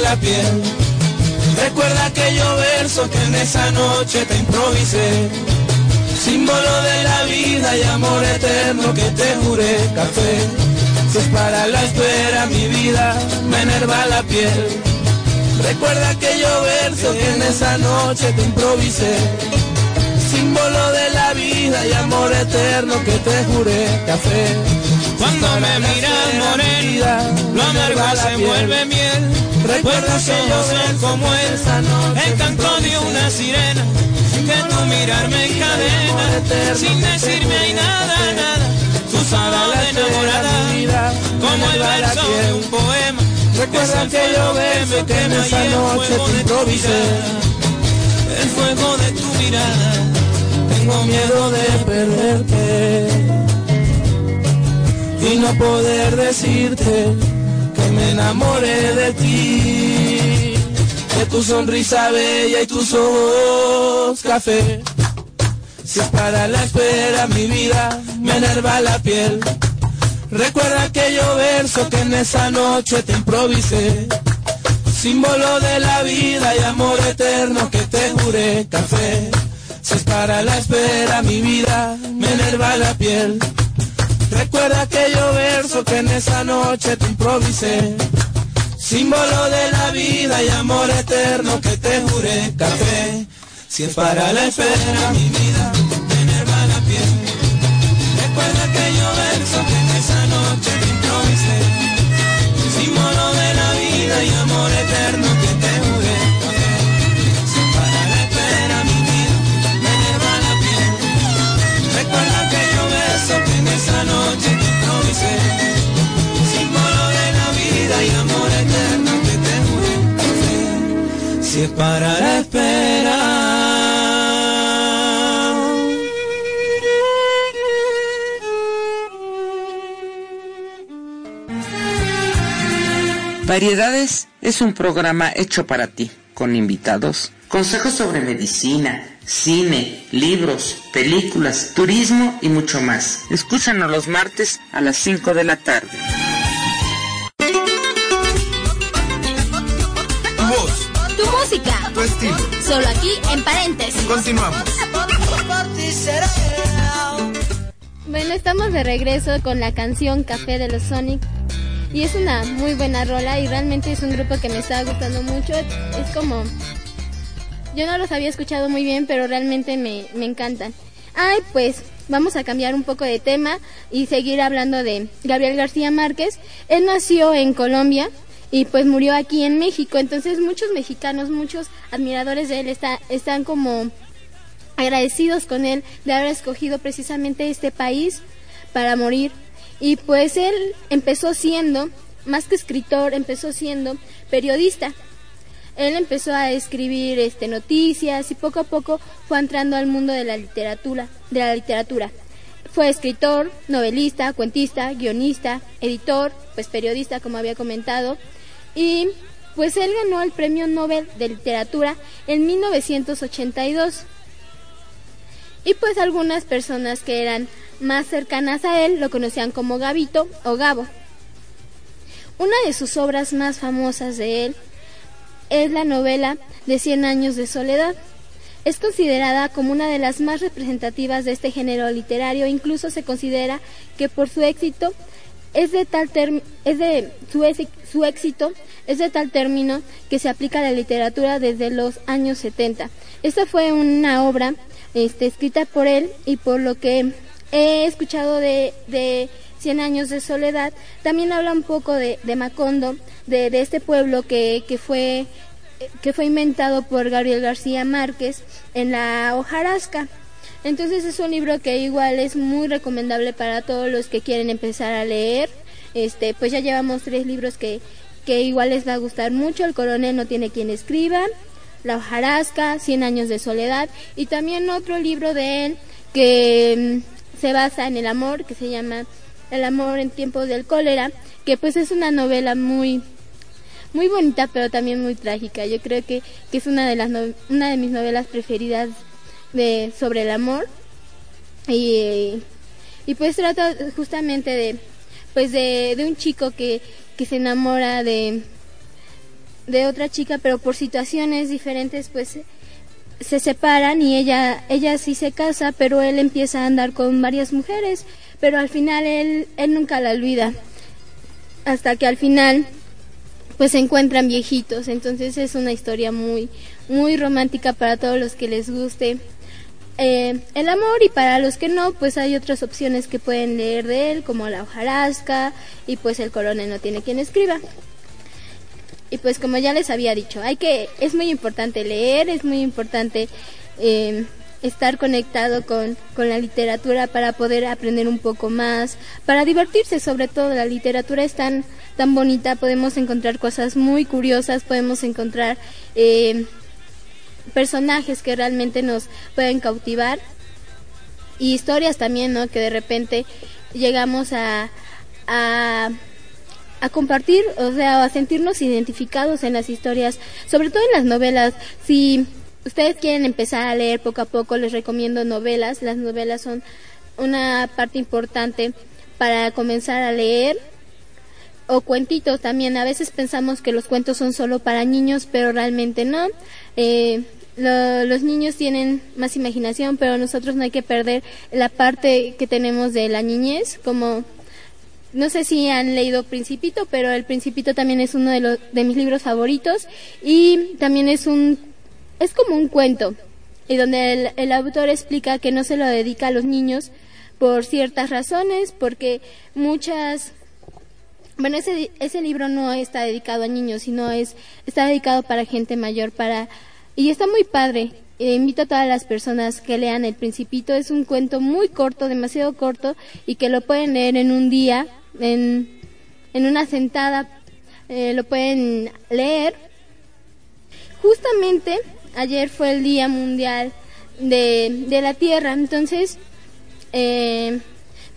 Las 0.00 0.18
ideas. 0.18 0.48
Recuerda 1.64 2.06
aquellos 2.06 2.56
versos 2.56 3.08
que 3.08 3.22
en 3.24 3.34
esa 3.34 3.70
noche 3.72 4.24
te 4.26 4.36
improvisé, 4.38 5.28
símbolo 6.24 6.82
vida 7.26 7.76
y 7.76 7.82
amor 7.82 8.24
eterno 8.24 8.94
que 8.94 9.10
te 9.10 9.36
juré 9.42 9.76
café. 9.94 10.38
Si 11.12 11.18
es 11.18 11.28
para 11.28 11.66
la 11.68 11.82
espera 11.84 12.46
mi 12.46 12.68
vida, 12.68 13.18
me 13.48 13.62
enerva 13.62 14.06
la 14.06 14.22
piel. 14.22 14.80
Recuerda 15.62 16.10
aquello 16.10 16.62
verso 16.62 17.12
que 17.12 17.34
en 17.34 17.42
esa 17.42 17.78
noche 17.78 18.32
te 18.32 18.42
improvisé. 18.42 19.47
Símbolo 20.58 20.92
de 20.92 21.10
la 21.10 21.34
vida 21.34 21.86
y 21.86 21.92
amor 21.92 22.32
eterno 22.32 22.94
que 23.04 23.12
te 23.12 23.44
juré 23.44 23.86
café. 24.06 24.56
Cuando 25.18 25.48
me 25.60 25.78
miras 25.78 26.34
morena, 26.38 27.30
lo 27.54 27.62
amargo 27.62 28.02
se 28.16 28.36
vuelve 28.44 28.84
miel. 28.86 29.30
Recuerda 29.66 30.18
que 30.18 30.36
yo 30.48 30.62
sé 30.64 30.96
como 31.00 31.32
es 31.34 31.62
el 32.26 32.34
canto 32.36 32.80
de 32.80 32.98
una 32.98 33.30
sirena 33.30 33.84
que 34.46 34.74
tu 34.74 34.84
mirar 34.86 35.28
me 35.28 35.46
encadena 35.46 36.74
sin 36.74 37.00
decirme 37.00 37.54
hay 37.56 37.74
nada, 37.74 38.16
nada. 38.34 38.66
Tu 39.10 39.18
sábado 39.30 39.72
enamorada 39.90 41.12
como 41.40 41.70
el 41.70 41.78
verso 41.78 42.28
de 42.42 42.52
un 42.54 42.62
poema. 42.64 43.22
Recuerda 43.56 44.08
que 44.08 44.22
yo 44.34 44.54
beso 44.54 45.06
que 45.06 45.22
en 45.24 45.32
esa 45.32 45.64
noche 45.64 46.14
te 46.26 46.40
improvisé. 46.40 47.02
El 48.42 48.48
fuego 48.50 48.96
de 48.98 49.12
tu 49.12 49.26
mirada, 49.34 50.17
tengo 50.88 51.04
miedo 51.04 51.50
de 51.50 51.64
perderte 51.84 53.08
y 55.20 55.36
no 55.36 55.52
poder 55.58 56.16
decirte 56.16 57.14
que 57.74 57.90
me 57.90 58.10
enamoré 58.12 58.94
de 58.94 59.12
ti, 59.12 60.54
de 61.18 61.26
tu 61.26 61.42
sonrisa 61.42 62.10
bella 62.10 62.62
y 62.62 62.66
tus 62.66 62.94
ojos 62.94 64.22
café. 64.22 64.82
Si 65.84 66.00
es 66.00 66.06
para 66.08 66.48
la 66.48 66.64
espera 66.64 67.26
mi 67.28 67.46
vida, 67.46 68.00
me 68.20 68.36
enerva 68.38 68.80
la 68.80 68.98
piel. 69.00 69.40
Recuerda 70.30 70.84
aquello 70.84 71.36
verso 71.36 71.88
que 71.90 72.00
en 72.00 72.14
esa 72.14 72.50
noche 72.50 73.02
te 73.02 73.12
improvisé. 73.12 74.08
Símbolo 74.90 75.60
de 75.60 75.80
la 75.80 76.02
vida 76.02 76.56
y 76.56 76.62
amor 76.64 76.98
eterno 77.08 77.70
que 77.70 77.80
te 77.82 78.10
juré 78.10 78.66
café. 78.70 79.30
Si 79.88 79.94
es 79.94 80.02
para 80.02 80.42
la 80.42 80.58
espera 80.58 81.22
mi 81.22 81.40
vida, 81.40 81.96
me 82.12 82.30
enerva 82.30 82.76
la 82.76 82.92
piel. 82.92 83.38
Recuerda 84.30 84.82
aquello 84.82 85.32
verso 85.32 85.82
que 85.82 85.96
en 85.96 86.08
esa 86.08 86.44
noche 86.44 86.94
te 86.98 87.06
improvisé. 87.06 87.96
Símbolo 88.76 89.44
de 89.48 89.72
la 89.72 89.90
vida 89.92 90.42
y 90.42 90.48
amor 90.50 90.90
eterno 90.90 91.58
que 91.62 91.74
te 91.78 92.02
juré 92.02 92.52
café. 92.58 93.26
Si 93.66 93.84
es 93.84 93.94
para 93.94 94.30
la 94.34 94.44
espera 94.44 95.10
mi 95.12 95.26
vida, 95.30 95.72
me 96.08 96.20
enerva 96.20 96.66
la 96.66 96.80
piel. 96.80 97.10
Recuerda 98.24 98.64
aquello 98.64 99.08
verso 99.24 99.58
que 99.68 99.76
en 99.84 99.88
esa 100.00 100.26
noche 100.26 100.70
te 100.82 100.88
improvisé. 100.96 101.58
Símbolo 102.76 103.32
de 103.40 103.54
la 103.54 103.72
vida 103.72 104.24
y 104.24 104.30
amor 104.34 104.70
eterno 104.70 105.28
que 105.40 105.48
te 105.54 105.57
Es 121.58 121.70
para 121.70 122.20
la 122.20 122.38
espera. 122.38 123.18
Variedades 133.44 134.28
es 134.40 134.60
un 134.60 134.72
programa 134.72 135.32
hecho 135.34 135.66
para 135.66 135.88
ti, 135.88 136.12
con 136.32 136.54
invitados, 136.54 137.32
consejos 137.48 137.94
sobre 137.94 138.20
medicina, 138.20 139.18
cine, 139.24 140.06
libros, 140.12 140.84
películas, 140.92 141.72
turismo 141.74 142.38
y 142.40 142.50
mucho 142.50 142.80
más. 142.80 143.22
Escúchanos 143.30 143.90
los 143.90 144.06
martes 144.06 144.60
a 144.70 144.80
las 144.80 144.96
5 144.98 145.34
de 145.34 145.42
la 145.42 145.56
tarde. 145.56 146.37
Tu 151.92 152.00
estilo. 152.00 152.36
solo 152.64 152.86
aquí 152.88 153.10
en 153.32 153.42
paréntesis. 153.44 154.02
Continuamos. 154.02 154.58
Bueno, 158.06 158.34
estamos 158.34 158.72
de 158.72 158.84
regreso 158.84 159.42
con 159.42 159.60
la 159.60 159.72
canción 159.72 160.24
Café 160.24 160.58
de 160.58 160.68
los 160.68 160.82
Sonic. 160.82 161.20
Y 161.92 162.02
es 162.02 162.14
una 162.14 162.44
muy 162.44 162.74
buena 162.74 163.04
rola 163.04 163.40
y 163.40 163.46
realmente 163.46 163.92
es 163.92 164.02
un 164.02 164.10
grupo 164.10 164.38
que 164.40 164.48
me 164.48 164.58
está 164.58 164.82
gustando 164.84 165.22
mucho. 165.22 165.54
Es 165.54 166.14
como... 166.14 166.44
Yo 167.74 167.86
no 167.86 167.96
los 167.96 168.12
había 168.12 168.28
escuchado 168.28 168.68
muy 168.68 168.82
bien, 168.82 169.06
pero 169.06 169.26
realmente 169.26 169.76
me, 169.76 170.06
me 170.14 170.24
encantan. 170.24 170.74
Ay, 171.14 171.38
pues 171.52 171.82
vamos 172.08 172.36
a 172.36 172.44
cambiar 172.44 172.74
un 172.74 172.82
poco 172.82 173.04
de 173.04 173.18
tema 173.18 173.58
y 173.90 174.06
seguir 174.06 174.40
hablando 174.40 174.82
de 174.82 175.08
Gabriel 175.24 175.56
García 175.56 175.90
Márquez. 175.90 176.38
Él 176.68 176.86
nació 176.86 177.34
en 177.34 177.54
Colombia 177.54 178.10
y 178.50 178.64
pues 178.64 178.86
murió 178.86 179.14
aquí 179.14 179.44
en 179.44 179.58
México. 179.58 179.98
Entonces 179.98 180.40
muchos 180.40 180.70
mexicanos, 180.72 181.30
muchos 181.30 181.68
admiradores 181.90 182.48
de 182.48 182.60
él 182.60 182.68
está, 182.68 183.00
están 183.08 183.44
como 183.44 183.90
agradecidos 184.76 185.46
con 185.46 185.64
él 185.64 185.82
de 186.04 186.12
haber 186.12 186.28
escogido 186.28 186.78
precisamente 186.78 187.50
este 187.50 187.70
país 187.70 188.20
para 188.72 188.96
morir. 188.96 189.32
Y 189.80 189.96
pues 189.96 190.36
él 190.36 190.54
empezó 190.90 191.34
siendo, 191.34 191.90
más 192.24 192.46
que 192.46 192.54
escritor, 192.54 193.14
empezó 193.14 193.52
siendo 193.52 193.96
periodista. 194.30 194.92
Él 195.76 195.94
empezó 195.94 196.34
a 196.34 196.50
escribir 196.50 197.20
este 197.20 197.46
noticias 197.46 198.30
y 198.30 198.34
poco 198.34 198.60
a 198.60 198.64
poco 198.64 199.00
fue 199.28 199.38
entrando 199.38 199.76
al 199.76 199.86
mundo 199.86 200.12
de 200.12 200.24
la 200.24 200.36
literatura, 200.36 201.06
de 201.30 201.40
la 201.40 201.54
literatura. 201.54 202.10
Fue 202.72 202.88
escritor, 202.88 203.50
novelista, 203.68 204.32
cuentista, 204.32 204.92
guionista, 204.92 205.60
editor, 205.80 206.32
pues 206.54 206.66
periodista 206.66 207.20
como 207.20 207.38
había 207.38 207.54
comentado 207.54 208.18
y 208.74 209.08
pues 209.56 209.76
él 209.76 209.92
ganó 210.04 210.22
el 210.22 210.30
Premio 210.30 210.66
Nobel 210.66 211.08
de 211.18 211.30
Literatura 211.30 211.96
en 212.26 212.46
1982. 212.46 214.02
Y 215.64 215.74
pues 215.74 215.98
algunas 215.98 216.44
personas 216.44 217.00
que 217.00 217.22
eran 217.22 217.48
más 217.80 218.06
cercanas 218.06 218.64
a 218.64 218.84
él 218.84 219.00
lo 219.00 219.10
conocían 219.10 219.50
como 219.50 219.78
Gabito 219.78 220.28
o 220.44 220.56
Gabo. 220.56 220.86
Una 222.38 222.54
de 222.66 222.72
sus 222.72 222.96
obras 222.96 223.32
más 223.32 223.58
famosas 223.58 224.16
de 224.16 224.46
él 224.46 224.56
es 225.50 225.72
la 225.72 225.84
novela 225.84 226.38
de 226.66 226.78
Cien 226.78 227.04
años 227.04 227.34
de 227.34 227.48
soledad. 227.48 227.96
Es 228.64 228.78
considerada 228.78 229.48
como 229.48 229.72
una 229.72 229.88
de 229.88 229.98
las 229.98 230.20
más 230.20 230.40
representativas 230.40 231.24
de 231.24 231.32
este 231.32 231.50
género 231.50 231.90
literario, 231.90 232.46
incluso 232.46 232.90
se 232.90 233.02
considera 233.02 233.60
que 233.96 234.08
por 234.08 234.28
su 234.28 234.42
éxito 234.42 234.92
es 235.54 235.72
de 235.72 235.84
tal 235.84 236.10
term- 236.10 236.42
es 236.64 236.78
de 236.78 237.10
su, 237.32 237.44
su 237.90 238.04
éxito 238.04 238.52
es 238.86 238.98
de 238.98 239.10
tal 239.10 239.30
término 239.30 239.82
que 240.08 240.18
se 240.18 240.28
aplica 240.28 240.60
a 240.60 240.62
la 240.62 240.72
literatura 240.72 241.38
desde 241.38 241.70
los 241.70 242.00
años 242.06 242.38
70. 242.38 242.88
Esta 243.22 243.44
fue 243.46 243.72
una 243.72 244.24
obra 244.26 244.54
este, 244.94 245.26
escrita 245.26 245.64
por 245.66 245.86
él 245.86 246.10
y 246.24 246.36
por 246.38 246.60
lo 246.60 246.74
que 246.74 247.12
he 247.52 247.84
escuchado 247.86 248.36
de, 248.36 248.72
de 248.86 249.28
Cien 249.58 249.80
años 249.80 250.08
de 250.08 250.20
soledad, 250.20 250.72
también 251.02 251.32
habla 251.32 251.50
un 251.52 251.64
poco 251.64 251.92
de, 251.92 252.20
de 252.22 252.36
Macondo, 252.36 252.94
de, 253.26 253.50
de 253.50 253.60
este 253.60 253.80
pueblo 253.80 254.22
que, 254.22 254.62
que 254.68 254.78
fue 254.78 255.26
que 256.00 256.12
fue 256.12 256.26
inventado 256.26 256.82
por 256.82 257.10
Gabriel 257.10 257.40
García 257.40 257.84
Márquez 257.84 258.42
en 258.74 258.92
la 258.92 259.34
hojarasca. 259.36 260.06
Entonces 260.64 261.04
es 261.04 261.18
un 261.20 261.30
libro 261.30 261.60
que 261.60 261.78
igual 261.78 262.18
es 262.18 262.36
muy 262.36 262.66
recomendable 262.68 263.32
para 263.32 263.62
todos 263.62 263.90
los 263.90 264.06
que 264.06 264.20
quieren 264.20 264.50
empezar 264.50 264.92
a 264.92 265.04
leer. 265.04 265.48
Este, 265.94 266.34
pues 266.34 266.52
ya 266.52 266.60
llevamos 266.60 267.02
tres 267.02 267.26
libros 267.26 267.56
que, 267.56 267.80
que 268.26 268.42
igual 268.42 268.70
les 268.70 268.86
va 268.86 268.94
a 268.94 268.98
gustar 268.98 269.30
mucho. 269.30 269.64
El 269.64 269.74
coronel 269.74 270.16
no 270.16 270.26
tiene 270.26 270.50
quien 270.50 270.70
escriba, 270.70 271.22
La 271.84 271.96
hojarasca, 271.96 272.78
Cien 272.80 273.02
años 273.02 273.28
de 273.28 273.38
soledad 273.38 273.88
y 274.16 274.26
también 274.26 274.68
otro 274.70 274.98
libro 274.98 275.32
de 275.32 275.66
él 275.66 275.76
que 276.12 277.02
mm, 277.04 277.40
se 277.40 277.52
basa 277.52 277.86
en 277.86 277.96
el 277.96 278.06
amor, 278.06 278.44
que 278.44 278.54
se 278.54 278.68
llama 278.68 279.06
El 279.50 279.62
amor 279.64 279.98
en 280.00 280.10
tiempos 280.10 280.48
del 280.48 280.64
cólera, 280.66 281.10
que 281.46 281.56
pues 281.56 281.76
es 281.76 281.90
una 281.92 282.10
novela 282.10 282.54
muy 282.54 283.02
muy 283.94 284.06
bonita 284.08 284.48
pero 284.52 284.68
también 284.68 285.02
muy 285.02 285.14
trágica. 285.14 285.64
Yo 285.64 285.80
creo 285.80 286.04
que, 286.04 286.22
que 286.50 286.58
es 286.58 286.66
una 286.66 286.86
de 286.88 286.96
las 286.96 287.08
no- 287.08 287.32
una 287.48 287.70
de 287.70 287.76
mis 287.78 287.90
novelas 287.90 288.26
preferidas 288.26 288.88
de 289.52 289.92
sobre 289.98 290.22
el 290.22 290.30
amor. 290.30 290.68
Y, 291.66 292.42
y 293.06 293.14
pues 293.14 293.36
trata 293.36 293.74
justamente 293.96 294.50
de 294.50 294.76
pues 295.34 295.52
de, 295.52 295.94
de 295.96 296.06
un 296.06 296.16
chico 296.16 296.50
que, 296.50 296.80
que 297.16 297.26
se 297.26 297.36
enamora 297.36 298.02
de 298.02 298.42
de 299.66 299.86
otra 299.86 300.08
chica 300.08 300.38
pero 300.38 300.58
por 300.58 300.74
situaciones 300.74 301.50
diferentes 301.50 302.08
pues 302.08 302.38
se 303.20 303.40
separan 303.40 304.00
y 304.00 304.16
ella, 304.16 304.64
ella 304.68 304.96
sí 304.98 305.14
se 305.14 305.32
casa, 305.32 305.72
pero 305.72 306.00
él 306.02 306.18
empieza 306.18 306.62
a 306.62 306.66
andar 306.66 306.92
con 306.92 307.20
varias 307.20 307.52
mujeres, 307.52 308.04
pero 308.40 308.58
al 308.58 308.68
final 308.68 309.06
él, 309.06 309.48
él 309.56 309.74
nunca 309.74 310.00
la 310.00 310.12
olvida. 310.12 310.52
Hasta 311.64 311.96
que 311.96 312.06
al 312.06 312.16
final 312.16 312.66
pues 313.56 313.72
se 313.72 313.78
encuentran 313.78 314.28
viejitos, 314.28 314.86
entonces 314.86 315.36
es 315.36 315.56
una 315.56 315.72
historia 315.72 316.12
muy, 316.12 316.48
muy 316.88 317.16
romántica 317.16 317.72
para 317.72 317.96
todos 317.96 318.18
los 318.18 318.34
que 318.34 318.46
les 318.46 318.70
guste 318.70 319.18
eh, 319.98 320.40
el 320.54 320.68
amor 320.68 321.02
y 321.02 321.08
para 321.08 321.40
los 321.40 321.56
que 321.56 321.68
no, 321.68 321.92
pues 321.92 322.16
hay 322.18 322.36
otras 322.36 322.62
opciones 322.62 323.08
que 323.08 323.18
pueden 323.18 323.56
leer 323.56 323.86
de 323.86 324.12
él, 324.12 324.22
como 324.22 324.48
la 324.48 324.62
hojarasca 324.62 325.52
y 325.88 325.96
pues 325.96 326.20
el 326.20 326.30
coronel 326.30 326.70
no 326.70 326.78
tiene 326.78 327.02
quien 327.02 327.18
escriba. 327.18 327.58
Y 329.10 329.18
pues 329.18 329.38
como 329.40 329.58
ya 329.58 329.72
les 329.72 329.90
había 329.90 330.14
dicho, 330.14 330.40
hay 330.40 330.56
que, 330.56 330.88
es 331.00 331.14
muy 331.14 331.30
importante 331.30 331.82
leer, 331.82 332.28
es 332.28 332.44
muy 332.44 332.60
importante 332.60 333.28
eh, 333.80 334.24
estar 334.62 334.98
conectado 334.98 335.66
con, 335.66 335.96
con 336.14 336.28
la 336.28 336.38
literatura 336.38 337.08
para 337.08 337.32
poder 337.32 337.66
aprender 337.66 338.06
un 338.06 338.18
poco 338.18 338.50
más, 338.50 338.98
para 339.26 339.44
divertirse 339.44 339.98
sobre 339.98 340.28
todo, 340.28 340.54
la 340.54 340.66
literatura 340.66 341.24
es 341.24 341.32
tan, 341.32 341.64
tan 341.96 342.14
bonita, 342.14 342.54
podemos 342.54 342.96
encontrar 342.96 343.40
cosas 343.40 343.76
muy 343.76 344.04
curiosas, 344.04 344.62
podemos 344.62 345.02
encontrar... 345.02 345.58
Eh, 345.96 346.46
personajes 347.48 348.22
que 348.22 348.36
realmente 348.36 348.82
nos 348.82 349.04
pueden 349.34 349.60
cautivar 349.60 350.18
y 351.38 351.54
historias 351.54 351.96
también, 351.96 352.32
¿no? 352.32 352.48
Que 352.48 352.60
de 352.60 352.70
repente 352.70 353.26
llegamos 353.72 354.32
a, 354.32 354.70
a, 355.26 355.90
a 356.80 356.88
compartir, 356.88 357.44
o 357.56 357.72
sea, 357.72 358.02
a 358.02 358.08
sentirnos 358.08 358.62
identificados 358.62 359.44
en 359.44 359.52
las 359.52 359.70
historias, 359.70 360.18
sobre 360.46 360.70
todo 360.70 360.82
en 360.84 360.92
las 360.92 361.04
novelas. 361.04 361.54
Si 361.84 362.26
ustedes 362.64 362.96
quieren 362.96 363.24
empezar 363.24 363.66
a 363.66 363.74
leer 363.74 364.00
poco 364.00 364.22
a 364.22 364.26
poco, 364.26 364.56
les 364.56 364.72
recomiendo 364.72 365.24
novelas. 365.24 365.82
Las 365.82 365.96
novelas 365.96 366.42
son 366.42 366.62
una 367.16 367.68
parte 367.74 367.98
importante 367.98 368.72
para 369.16 369.50
comenzar 369.50 370.02
a 370.02 370.12
leer 370.12 370.58
o 371.66 371.80
cuentitos 371.80 372.40
también. 372.40 372.76
A 372.76 372.84
veces 372.84 373.10
pensamos 373.10 373.60
que 373.60 373.72
los 373.72 373.86
cuentos 373.86 374.16
son 374.16 374.32
solo 374.32 374.58
para 374.58 374.84
niños, 374.84 375.28
pero 375.30 375.52
realmente 375.52 376.04
no. 376.04 376.28
Eh, 376.76 377.22
los 377.58 378.22
niños 378.22 378.56
tienen 378.56 379.02
más 379.16 379.36
imaginación, 379.36 379.96
pero 379.96 380.18
nosotros 380.18 380.54
no 380.54 380.62
hay 380.62 380.70
que 380.70 380.82
perder 380.82 381.22
la 381.52 381.68
parte 381.68 382.34
que 382.38 382.46
tenemos 382.46 382.92
de 382.92 383.08
la 383.08 383.22
niñez, 383.22 383.78
como 383.82 384.24
no 385.12 385.30
sé 385.30 385.44
si 385.44 385.68
han 385.68 385.94
leído 385.94 386.22
Principito, 386.22 386.86
pero 386.90 387.10
el 387.10 387.24
Principito 387.24 387.74
también 387.74 388.00
es 388.00 388.14
uno 388.14 388.30
de, 388.30 388.40
los, 388.40 388.58
de 388.72 388.84
mis 388.84 388.96
libros 388.96 389.22
favoritos 389.22 389.88
y 390.22 390.74
también 390.78 391.08
es 391.08 391.26
un 391.26 391.58
es 392.20 392.34
como 392.34 392.56
un 392.56 392.68
cuento 392.68 393.14
y 393.68 393.76
donde 393.76 394.12
el, 394.12 394.30
el 394.36 394.52
autor 394.52 394.88
explica 394.88 395.38
que 395.38 395.52
no 395.52 395.64
se 395.64 395.76
lo 395.76 395.86
dedica 395.86 396.28
a 396.28 396.30
los 396.30 396.44
niños 396.44 396.90
por 397.38 397.64
ciertas 397.64 398.10
razones, 398.10 398.72
porque 398.72 399.20
muchas 399.54 400.32
bueno, 401.38 401.56
ese, 401.56 401.92
ese 402.00 402.20
libro 402.20 402.48
no 402.48 402.72
está 402.72 403.02
dedicado 403.02 403.44
a 403.44 403.48
niños, 403.48 403.82
sino 403.82 404.10
es 404.10 404.34
está 404.66 404.86
dedicado 404.86 405.22
para 405.22 405.44
gente 405.44 405.76
mayor, 405.76 406.10
para 406.10 406.48
y 406.98 407.10
está 407.10 407.28
muy 407.28 407.44
padre. 407.44 407.92
Eh, 408.18 408.34
invito 408.34 408.62
a 408.62 408.66
todas 408.66 408.88
las 408.88 409.04
personas 409.04 409.60
que 409.60 409.78
lean 409.78 410.04
El 410.04 410.14
Principito. 410.14 410.74
Es 410.74 410.90
un 410.90 411.04
cuento 411.04 411.40
muy 411.40 411.68
corto, 411.68 412.08
demasiado 412.08 412.54
corto, 412.54 412.96
y 413.24 413.36
que 413.36 413.48
lo 413.48 413.60
pueden 413.60 413.94
leer 413.94 414.16
en 414.16 414.32
un 414.32 414.50
día, 414.50 414.84
en, 415.20 415.80
en 416.34 416.46
una 416.46 416.66
sentada. 416.66 417.28
Eh, 417.88 418.14
lo 418.14 418.24
pueden 418.24 418.90
leer. 419.10 419.54
Justamente 421.00 421.78
ayer 422.16 422.48
fue 422.48 422.72
el 422.72 422.82
Día 422.82 423.06
Mundial 423.06 423.70
de, 424.18 424.86
de 424.88 425.00
la 425.00 425.14
Tierra, 425.14 425.52
entonces 425.52 426.18
eh, 426.92 427.60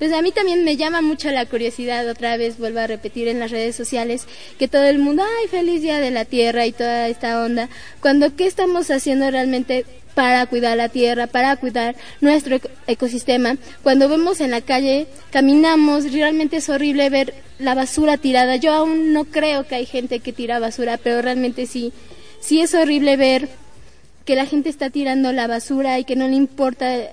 pues 0.01 0.13
a 0.13 0.23
mí 0.23 0.31
también 0.31 0.63
me 0.63 0.77
llama 0.77 1.03
mucho 1.03 1.29
la 1.29 1.45
curiosidad, 1.45 2.09
otra 2.09 2.35
vez 2.35 2.57
vuelvo 2.57 2.79
a 2.79 2.87
repetir 2.87 3.27
en 3.27 3.37
las 3.37 3.51
redes 3.51 3.75
sociales, 3.75 4.25
que 4.57 4.67
todo 4.67 4.85
el 4.85 4.97
mundo, 4.97 5.21
ay, 5.21 5.47
feliz 5.47 5.83
día 5.83 5.99
de 5.99 6.09
la 6.09 6.25
tierra 6.25 6.65
y 6.65 6.71
toda 6.71 7.07
esta 7.07 7.39
onda, 7.43 7.69
cuando 7.99 8.35
qué 8.35 8.47
estamos 8.47 8.89
haciendo 8.89 9.29
realmente 9.29 9.85
para 10.15 10.43
cuidar 10.47 10.75
la 10.75 10.89
tierra, 10.89 11.27
para 11.27 11.55
cuidar 11.57 11.95
nuestro 12.19 12.57
ecosistema. 12.87 13.57
Cuando 13.83 14.09
vemos 14.09 14.41
en 14.41 14.49
la 14.49 14.61
calle, 14.61 15.05
caminamos, 15.29 16.11
realmente 16.11 16.57
es 16.57 16.69
horrible 16.69 17.07
ver 17.11 17.35
la 17.59 17.75
basura 17.75 18.17
tirada. 18.17 18.55
Yo 18.55 18.73
aún 18.73 19.13
no 19.13 19.25
creo 19.25 19.67
que 19.67 19.75
hay 19.75 19.85
gente 19.85 20.19
que 20.19 20.33
tira 20.33 20.57
basura, 20.57 20.97
pero 20.97 21.21
realmente 21.21 21.67
sí, 21.67 21.93
sí 22.39 22.59
es 22.59 22.73
horrible 22.73 23.17
ver 23.17 23.49
que 24.25 24.35
la 24.35 24.47
gente 24.47 24.69
está 24.69 24.89
tirando 24.89 25.31
la 25.31 25.45
basura 25.45 25.99
y 25.99 26.05
que 26.05 26.15
no 26.15 26.27
le 26.27 26.37
importa 26.37 27.11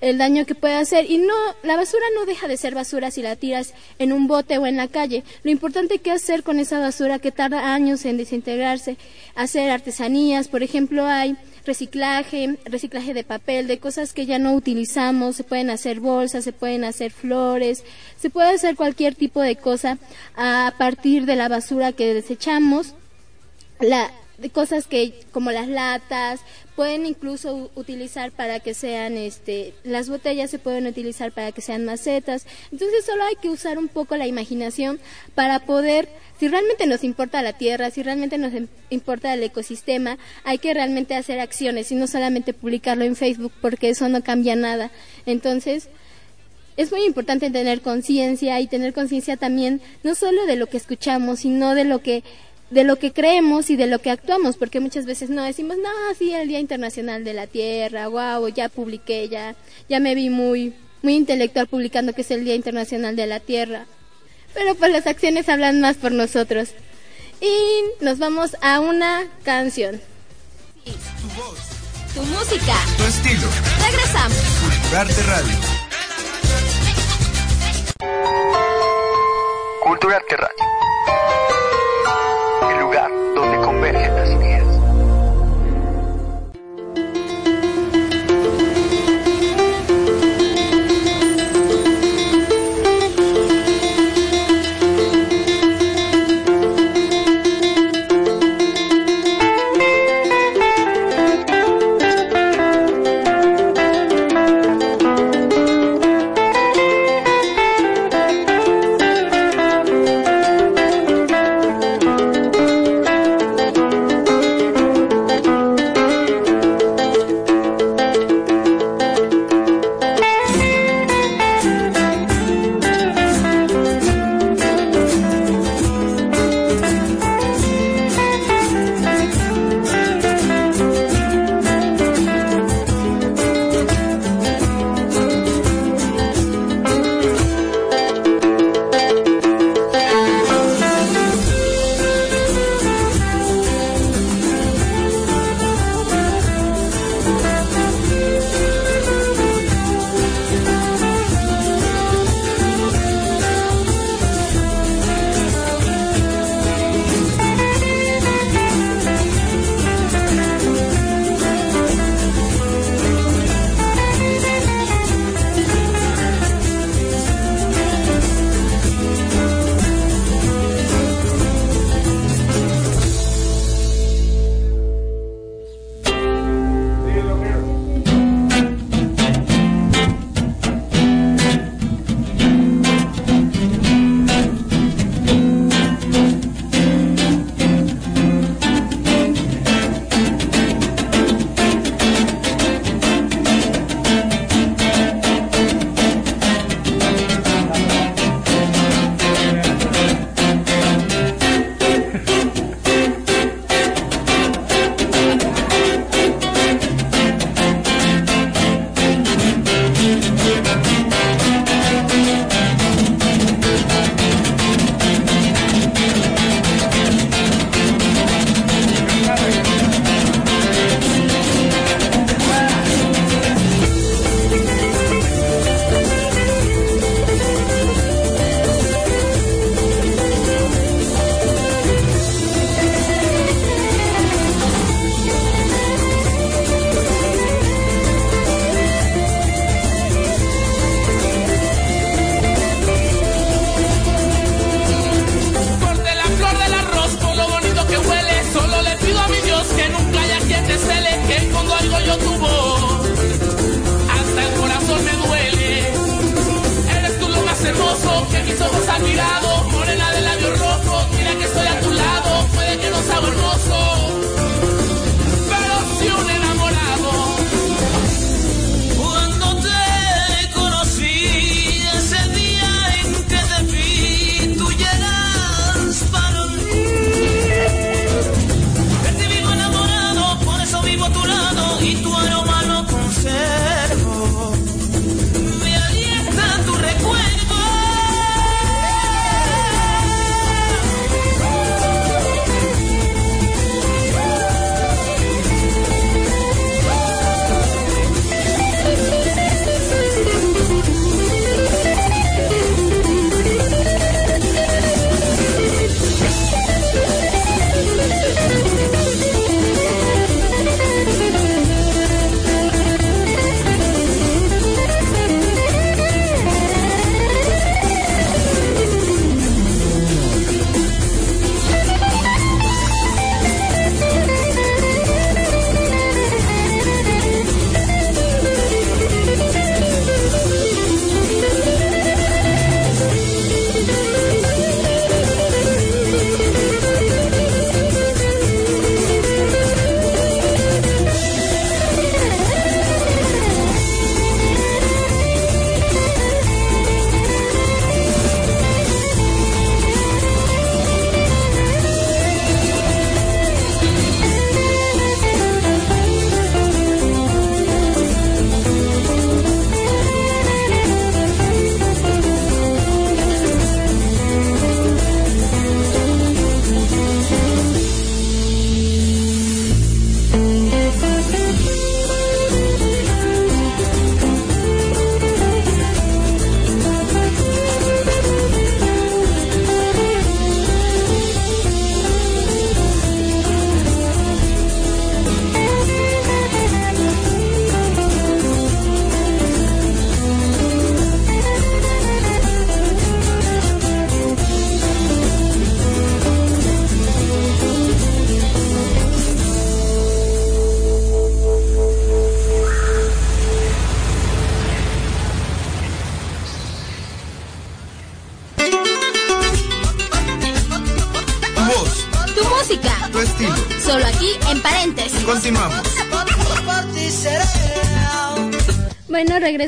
el 0.00 0.18
daño 0.18 0.46
que 0.46 0.54
puede 0.54 0.74
hacer. 0.74 1.10
Y 1.10 1.18
no, 1.18 1.34
la 1.62 1.76
basura 1.76 2.04
no 2.14 2.26
deja 2.26 2.48
de 2.48 2.56
ser 2.56 2.74
basura 2.74 3.10
si 3.10 3.22
la 3.22 3.36
tiras 3.36 3.74
en 3.98 4.12
un 4.12 4.26
bote 4.26 4.58
o 4.58 4.66
en 4.66 4.76
la 4.76 4.88
calle. 4.88 5.24
Lo 5.42 5.50
importante 5.50 5.98
que 5.98 6.10
hacer 6.10 6.42
con 6.42 6.58
esa 6.58 6.78
basura 6.78 7.18
que 7.18 7.32
tarda 7.32 7.74
años 7.74 8.04
en 8.04 8.16
desintegrarse, 8.16 8.96
hacer 9.34 9.70
artesanías, 9.70 10.48
por 10.48 10.62
ejemplo, 10.62 11.06
hay 11.06 11.36
reciclaje, 11.64 12.58
reciclaje 12.64 13.12
de 13.12 13.24
papel, 13.24 13.66
de 13.66 13.78
cosas 13.78 14.12
que 14.12 14.26
ya 14.26 14.38
no 14.38 14.54
utilizamos, 14.54 15.36
se 15.36 15.44
pueden 15.44 15.70
hacer 15.70 16.00
bolsas, 16.00 16.44
se 16.44 16.52
pueden 16.52 16.84
hacer 16.84 17.10
flores, 17.10 17.84
se 18.16 18.30
puede 18.30 18.50
hacer 18.50 18.76
cualquier 18.76 19.14
tipo 19.14 19.40
de 19.40 19.56
cosa 19.56 19.98
a 20.36 20.72
partir 20.78 21.26
de 21.26 21.36
la 21.36 21.48
basura 21.48 21.92
que 21.92 22.14
desechamos. 22.14 22.94
La, 23.80 24.10
de 24.38 24.50
cosas 24.50 24.86
que 24.86 25.14
como 25.32 25.50
las 25.50 25.68
latas 25.68 26.40
pueden 26.74 27.06
incluso 27.06 27.70
utilizar 27.74 28.32
para 28.32 28.60
que 28.60 28.74
sean 28.74 29.16
este 29.16 29.72
las 29.82 30.08
botellas 30.10 30.50
se 30.50 30.58
pueden 30.58 30.86
utilizar 30.86 31.32
para 31.32 31.52
que 31.52 31.62
sean 31.62 31.84
macetas. 31.84 32.46
Entonces 32.70 33.04
solo 33.04 33.24
hay 33.24 33.36
que 33.36 33.48
usar 33.48 33.78
un 33.78 33.88
poco 33.88 34.16
la 34.16 34.26
imaginación 34.26 35.00
para 35.34 35.60
poder 35.60 36.08
si 36.38 36.48
realmente 36.48 36.86
nos 36.86 37.02
importa 37.02 37.40
la 37.40 37.54
tierra 37.54 37.90
si 37.90 38.02
realmente 38.02 38.36
nos 38.36 38.52
em, 38.52 38.68
importa 38.90 39.32
el 39.32 39.42
ecosistema 39.42 40.18
hay 40.44 40.58
que 40.58 40.74
realmente 40.74 41.16
hacer 41.16 41.40
acciones 41.40 41.90
y 41.90 41.94
no 41.94 42.06
solamente 42.06 42.52
publicarlo 42.52 43.04
en 43.04 43.16
Facebook 43.16 43.52
porque 43.60 43.88
eso 43.88 44.08
no 44.08 44.22
cambia 44.22 44.54
nada. 44.54 44.90
Entonces 45.24 45.88
es 46.76 46.92
muy 46.92 47.04
importante 47.04 47.50
tener 47.50 47.80
conciencia 47.80 48.60
y 48.60 48.66
tener 48.66 48.92
conciencia 48.92 49.38
también 49.38 49.80
no 50.02 50.14
solo 50.14 50.44
de 50.44 50.56
lo 50.56 50.66
que 50.66 50.76
escuchamos, 50.76 51.40
sino 51.40 51.74
de 51.74 51.84
lo 51.84 52.02
que 52.02 52.22
de 52.70 52.84
lo 52.84 52.96
que 52.96 53.12
creemos 53.12 53.70
y 53.70 53.76
de 53.76 53.86
lo 53.86 54.00
que 54.00 54.10
actuamos, 54.10 54.56
porque 54.56 54.80
muchas 54.80 55.06
veces 55.06 55.30
no 55.30 55.42
decimos, 55.42 55.76
no, 55.76 56.14
sí, 56.18 56.32
el 56.32 56.48
Día 56.48 56.58
Internacional 56.58 57.24
de 57.24 57.34
la 57.34 57.46
Tierra, 57.46 58.08
wow, 58.08 58.48
ya 58.48 58.68
publiqué, 58.68 59.28
ya, 59.28 59.54
ya 59.88 60.00
me 60.00 60.14
vi 60.14 60.30
muy, 60.30 60.74
muy 61.02 61.14
intelectual 61.14 61.68
publicando 61.68 62.12
que 62.12 62.22
es 62.22 62.30
el 62.30 62.44
Día 62.44 62.54
Internacional 62.54 63.14
de 63.14 63.26
la 63.26 63.40
Tierra. 63.40 63.86
Pero 64.54 64.74
pues 64.74 64.90
las 64.90 65.06
acciones 65.06 65.48
hablan 65.48 65.80
más 65.80 65.96
por 65.96 66.12
nosotros. 66.12 66.70
Y 67.40 68.04
nos 68.04 68.18
vamos 68.18 68.56
a 68.62 68.80
una 68.80 69.28
canción. 69.44 70.00
Tu 70.84 70.90
voz. 71.40 71.58
Tu 72.14 72.22
música. 72.22 72.74
Tu 72.96 73.04
estilo. 73.04 73.48
Regresamos. 73.84 74.38
Culturarte 74.62 75.22
Radio. 75.22 75.56
Culturarte 79.84 80.36
Radio 80.36 80.76
donde 83.80 84.25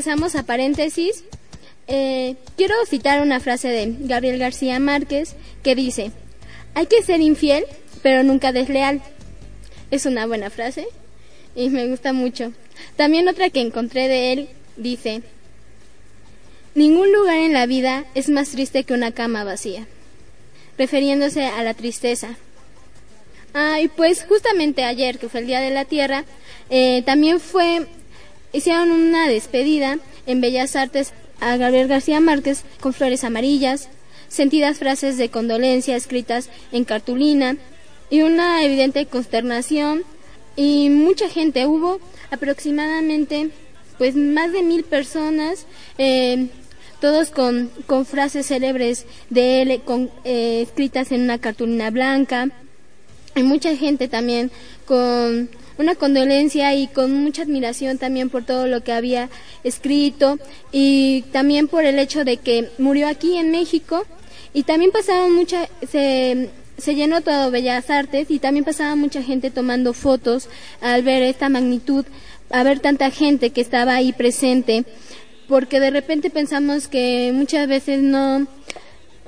regresamos 0.09 0.35
a 0.35 0.43
paréntesis. 0.43 1.23
Eh, 1.87 2.35
quiero 2.57 2.73
citar 2.87 3.21
una 3.21 3.39
frase 3.39 3.67
de 3.67 3.95
Gabriel 3.99 4.39
García 4.39 4.79
Márquez 4.79 5.35
que 5.61 5.75
dice, 5.75 6.11
hay 6.73 6.87
que 6.87 7.03
ser 7.03 7.21
infiel, 7.21 7.63
pero 8.01 8.23
nunca 8.23 8.51
desleal. 8.51 9.03
Es 9.91 10.07
una 10.07 10.25
buena 10.25 10.49
frase 10.49 10.87
y 11.55 11.69
me 11.69 11.87
gusta 11.87 12.11
mucho. 12.11 12.53
También 12.95 13.27
otra 13.27 13.51
que 13.51 13.61
encontré 13.61 14.07
de 14.07 14.33
él 14.33 14.49
dice, 14.77 15.21
ningún 16.73 17.13
lugar 17.13 17.37
en 17.37 17.53
la 17.53 17.67
vida 17.67 18.05
es 18.15 18.29
más 18.29 18.49
triste 18.49 18.85
que 18.85 18.95
una 18.95 19.11
cama 19.11 19.43
vacía, 19.43 19.85
refiriéndose 20.75 21.45
a 21.45 21.61
la 21.61 21.75
tristeza. 21.75 22.35
Ah, 23.53 23.79
y 23.79 23.89
pues 23.89 24.25
justamente 24.27 24.83
ayer, 24.83 25.19
que 25.19 25.29
fue 25.29 25.41
el 25.41 25.47
Día 25.47 25.59
de 25.59 25.69
la 25.69 25.85
Tierra, 25.85 26.25
eh, 26.71 27.03
también 27.05 27.39
fue, 27.39 27.85
hicieron 28.53 28.91
una 28.91 29.27
despedida 29.27 29.99
en 30.25 30.41
Bellas 30.41 30.75
Artes 30.75 31.13
a 31.39 31.57
Gabriel 31.57 31.87
García 31.87 32.19
Márquez 32.19 32.63
con 32.79 32.93
flores 32.93 33.23
amarillas, 33.23 33.89
sentidas 34.27 34.77
frases 34.77 35.17
de 35.17 35.29
condolencia 35.29 35.95
escritas 35.95 36.49
en 36.71 36.85
cartulina 36.85 37.57
y 38.09 38.21
una 38.21 38.63
evidente 38.63 39.05
consternación 39.05 40.03
y 40.55 40.89
mucha 40.89 41.29
gente. 41.29 41.65
Hubo 41.67 41.99
aproximadamente 42.31 43.49
pues 43.97 44.15
más 44.15 44.51
de 44.51 44.63
mil 44.63 44.83
personas, 44.83 45.65
eh, 45.97 46.47
todos 47.01 47.29
con, 47.31 47.69
con 47.85 48.05
frases 48.05 48.47
célebres 48.47 49.05
de 49.29 49.61
él, 49.61 49.81
con, 49.83 50.09
eh, 50.23 50.61
escritas 50.61 51.11
en 51.11 51.21
una 51.21 51.37
cartulina 51.37 51.91
blanca. 51.91 52.49
Y 53.35 53.43
mucha 53.43 53.75
gente 53.75 54.07
también 54.07 54.51
con 54.85 55.49
una 55.79 55.95
condolencia 55.95 56.75
y 56.75 56.87
con 56.87 57.13
mucha 57.13 57.43
admiración 57.43 57.97
también 57.97 58.29
por 58.29 58.43
todo 58.43 58.67
lo 58.67 58.83
que 58.83 58.91
había 58.91 59.29
escrito 59.63 60.37
y 60.73 61.23
también 61.31 61.69
por 61.69 61.85
el 61.85 61.97
hecho 61.97 62.25
de 62.25 62.37
que 62.37 62.69
murió 62.77 63.07
aquí 63.07 63.37
en 63.37 63.49
México. 63.49 64.05
Y 64.53 64.63
también 64.63 64.91
pasaban 64.91 65.31
mucha 65.31 65.69
se, 65.89 66.49
se 66.77 66.95
llenó 66.95 67.21
todo 67.21 67.49
Bellas 67.49 67.89
Artes 67.89 68.29
y 68.29 68.39
también 68.39 68.65
pasaba 68.65 68.95
mucha 68.95 69.23
gente 69.23 69.51
tomando 69.51 69.93
fotos 69.93 70.49
al 70.81 71.01
ver 71.03 71.23
esta 71.23 71.47
magnitud, 71.47 72.05
a 72.49 72.63
ver 72.63 72.81
tanta 72.81 73.09
gente 73.09 73.51
que 73.51 73.61
estaba 73.61 73.95
ahí 73.95 74.11
presente, 74.11 74.83
porque 75.47 75.79
de 75.79 75.91
repente 75.91 76.29
pensamos 76.29 76.89
que 76.89 77.31
muchas 77.33 77.69
veces 77.69 78.01
no 78.01 78.47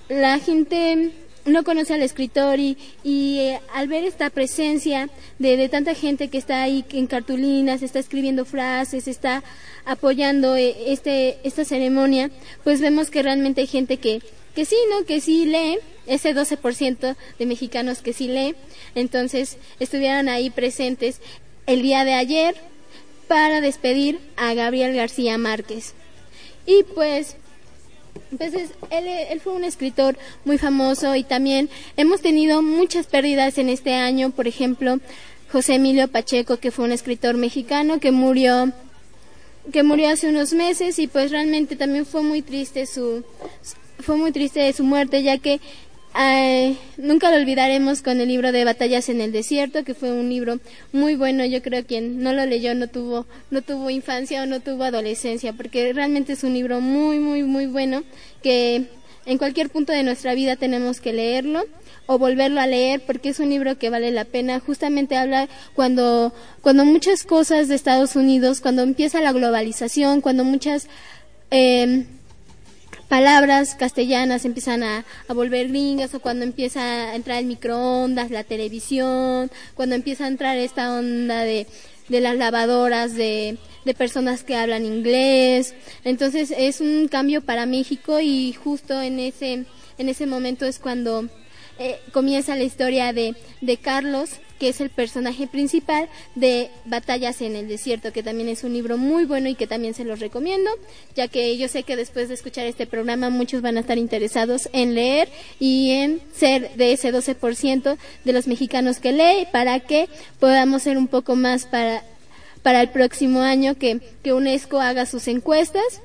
la 0.09 0.37
gente 0.39 1.11
no 1.45 1.63
conoce 1.63 1.93
al 1.93 2.01
escritor 2.01 2.59
y, 2.59 2.77
y 3.03 3.39
eh, 3.39 3.61
al 3.73 3.87
ver 3.87 4.03
esta 4.03 4.29
presencia 4.29 5.09
de, 5.39 5.57
de, 5.57 5.69
tanta 5.69 5.95
gente 5.95 6.29
que 6.29 6.37
está 6.37 6.61
ahí 6.61 6.85
en 6.91 7.07
cartulinas, 7.07 7.81
está 7.81 7.99
escribiendo 7.99 8.45
frases, 8.45 9.07
está 9.07 9.43
apoyando 9.85 10.55
eh, 10.55 10.75
este, 10.87 11.39
esta 11.43 11.65
ceremonia, 11.65 12.29
pues 12.63 12.81
vemos 12.81 13.09
que 13.09 13.23
realmente 13.23 13.61
hay 13.61 13.67
gente 13.67 13.97
que, 13.97 14.21
que 14.55 14.65
sí, 14.65 14.77
¿no? 14.91 15.05
Que 15.05 15.21
sí 15.21 15.45
lee, 15.45 15.79
ese 16.07 16.35
12% 16.35 17.15
de 17.39 17.45
mexicanos 17.45 17.99
que 17.99 18.13
sí 18.13 18.27
lee, 18.27 18.55
entonces 18.95 19.57
estuvieron 19.79 20.29
ahí 20.29 20.49
presentes 20.49 21.21
el 21.65 21.81
día 21.81 22.05
de 22.05 22.13
ayer 22.13 22.55
para 23.27 23.61
despedir 23.61 24.19
a 24.35 24.53
Gabriel 24.53 24.95
García 24.95 25.37
Márquez. 25.37 25.93
Y 26.65 26.83
pues 26.83 27.37
entonces, 28.31 28.71
él, 28.89 29.39
fue 29.41 29.53
un 29.53 29.63
escritor 29.63 30.17
muy 30.45 30.57
famoso 30.57 31.15
y 31.15 31.23
también 31.23 31.69
hemos 31.97 32.21
tenido 32.21 32.61
muchas 32.61 33.07
pérdidas 33.07 33.57
en 33.57 33.67
este 33.67 33.93
año. 33.93 34.29
Por 34.31 34.47
ejemplo, 34.47 34.99
José 35.51 35.75
Emilio 35.75 36.07
Pacheco, 36.07 36.57
que 36.57 36.71
fue 36.71 36.85
un 36.85 36.93
escritor 36.93 37.35
mexicano 37.35 37.99
que 37.99 38.11
murió 38.11 38.71
que 39.71 39.83
murió 39.83 40.09
hace 40.09 40.27
unos 40.27 40.53
meses 40.53 40.97
y 40.97 41.05
pues 41.05 41.29
realmente 41.29 41.75
también 41.75 42.07
fue 42.07 42.23
muy 42.23 42.41
triste 42.41 42.87
su 42.87 43.23
fue 43.99 44.15
muy 44.15 44.31
triste 44.31 44.73
su 44.73 44.83
muerte 44.83 45.21
ya 45.21 45.37
que 45.37 45.61
nunca 46.97 47.31
lo 47.31 47.37
olvidaremos 47.37 48.01
con 48.01 48.19
el 48.19 48.27
libro 48.27 48.51
de 48.51 48.65
Batallas 48.65 49.09
en 49.09 49.21
el 49.21 49.31
Desierto, 49.31 49.83
que 49.83 49.93
fue 49.93 50.11
un 50.11 50.29
libro 50.29 50.59
muy 50.91 51.15
bueno. 51.15 51.45
Yo 51.45 51.61
creo 51.61 51.81
que 51.81 51.87
quien 51.87 52.21
no 52.21 52.33
lo 52.33 52.45
leyó 52.45 52.75
no 52.75 52.87
tuvo, 52.87 53.25
no 53.49 53.61
tuvo 53.61 53.89
infancia 53.89 54.43
o 54.43 54.45
no 54.45 54.59
tuvo 54.59 54.83
adolescencia, 54.83 55.53
porque 55.53 55.93
realmente 55.93 56.33
es 56.33 56.43
un 56.43 56.53
libro 56.53 56.81
muy, 56.81 57.19
muy, 57.19 57.43
muy 57.43 57.65
bueno 57.65 58.03
que 58.41 58.87
en 59.25 59.37
cualquier 59.37 59.69
punto 59.69 59.93
de 59.93 60.03
nuestra 60.03 60.33
vida 60.33 60.55
tenemos 60.55 60.99
que 60.99 61.13
leerlo 61.13 61.63
o 62.07 62.17
volverlo 62.17 62.59
a 62.59 62.67
leer 62.67 63.01
porque 63.05 63.29
es 63.29 63.39
un 63.39 63.49
libro 63.49 63.77
que 63.77 63.89
vale 63.89 64.11
la 64.11 64.25
pena. 64.25 64.59
Justamente 64.59 65.15
habla 65.15 65.47
cuando, 65.73 66.33
cuando 66.61 66.85
muchas 66.85 67.23
cosas 67.23 67.67
de 67.67 67.75
Estados 67.75 68.15
Unidos, 68.15 68.61
cuando 68.61 68.81
empieza 68.81 69.21
la 69.21 69.31
globalización, 69.31 70.21
cuando 70.21 70.43
muchas 70.43 70.87
eh, 71.51 72.05
palabras 73.11 73.75
castellanas 73.75 74.45
empiezan 74.45 74.83
a, 74.83 75.03
a, 75.27 75.33
volver 75.33 75.67
gringas 75.67 76.15
o 76.15 76.21
cuando 76.21 76.45
empieza 76.45 76.79
a 76.79 77.15
entrar 77.17 77.39
el 77.39 77.45
microondas, 77.45 78.31
la 78.31 78.45
televisión, 78.45 79.51
cuando 79.75 79.95
empieza 79.95 80.23
a 80.23 80.27
entrar 80.29 80.57
esta 80.57 80.93
onda 80.93 81.41
de, 81.41 81.67
de 82.07 82.21
las 82.21 82.37
lavadoras, 82.37 83.13
de, 83.13 83.57
de 83.83 83.93
personas 83.93 84.45
que 84.45 84.55
hablan 84.55 84.85
inglés. 84.85 85.75
Entonces 86.05 86.53
es 86.57 86.79
un 86.79 87.09
cambio 87.09 87.41
para 87.41 87.65
México 87.65 88.21
y 88.21 88.53
justo 88.53 89.01
en 89.01 89.19
ese, 89.19 89.65
en 89.97 90.07
ese 90.07 90.25
momento 90.25 90.65
es 90.65 90.79
cuando 90.79 91.27
eh, 91.79 91.99
comienza 92.13 92.55
la 92.55 92.63
historia 92.63 93.11
de, 93.11 93.35
de 93.59 93.75
Carlos, 93.75 94.29
que 94.61 94.69
es 94.69 94.79
el 94.79 94.91
personaje 94.91 95.47
principal 95.47 96.07
de 96.35 96.69
Batallas 96.85 97.41
en 97.41 97.55
el 97.55 97.67
Desierto, 97.67 98.13
que 98.13 98.21
también 98.21 98.47
es 98.47 98.63
un 98.63 98.73
libro 98.73 98.95
muy 98.99 99.25
bueno 99.25 99.49
y 99.49 99.55
que 99.55 99.65
también 99.65 99.95
se 99.95 100.03
los 100.03 100.19
recomiendo, 100.19 100.69
ya 101.15 101.27
que 101.27 101.57
yo 101.57 101.67
sé 101.67 101.81
que 101.81 101.95
después 101.95 102.27
de 102.27 102.35
escuchar 102.35 102.67
este 102.67 102.85
programa 102.85 103.31
muchos 103.31 103.63
van 103.63 103.77
a 103.77 103.79
estar 103.79 103.97
interesados 103.97 104.69
en 104.71 104.93
leer 104.93 105.29
y 105.59 105.93
en 105.93 106.21
ser 106.35 106.75
de 106.75 106.93
ese 106.93 107.11
12% 107.11 107.97
de 108.23 108.33
los 108.33 108.45
mexicanos 108.45 108.99
que 108.99 109.13
lee 109.13 109.47
para 109.51 109.79
que 109.79 110.09
podamos 110.39 110.83
ser 110.83 110.99
un 110.99 111.07
poco 111.07 111.35
más 111.35 111.65
para, 111.65 112.03
para 112.61 112.81
el 112.81 112.89
próximo 112.91 113.41
año 113.41 113.73
que, 113.79 113.99
que 114.21 114.31
UNESCO 114.31 114.79
haga 114.79 115.07
sus 115.07 115.27
encuestas 115.27 116.01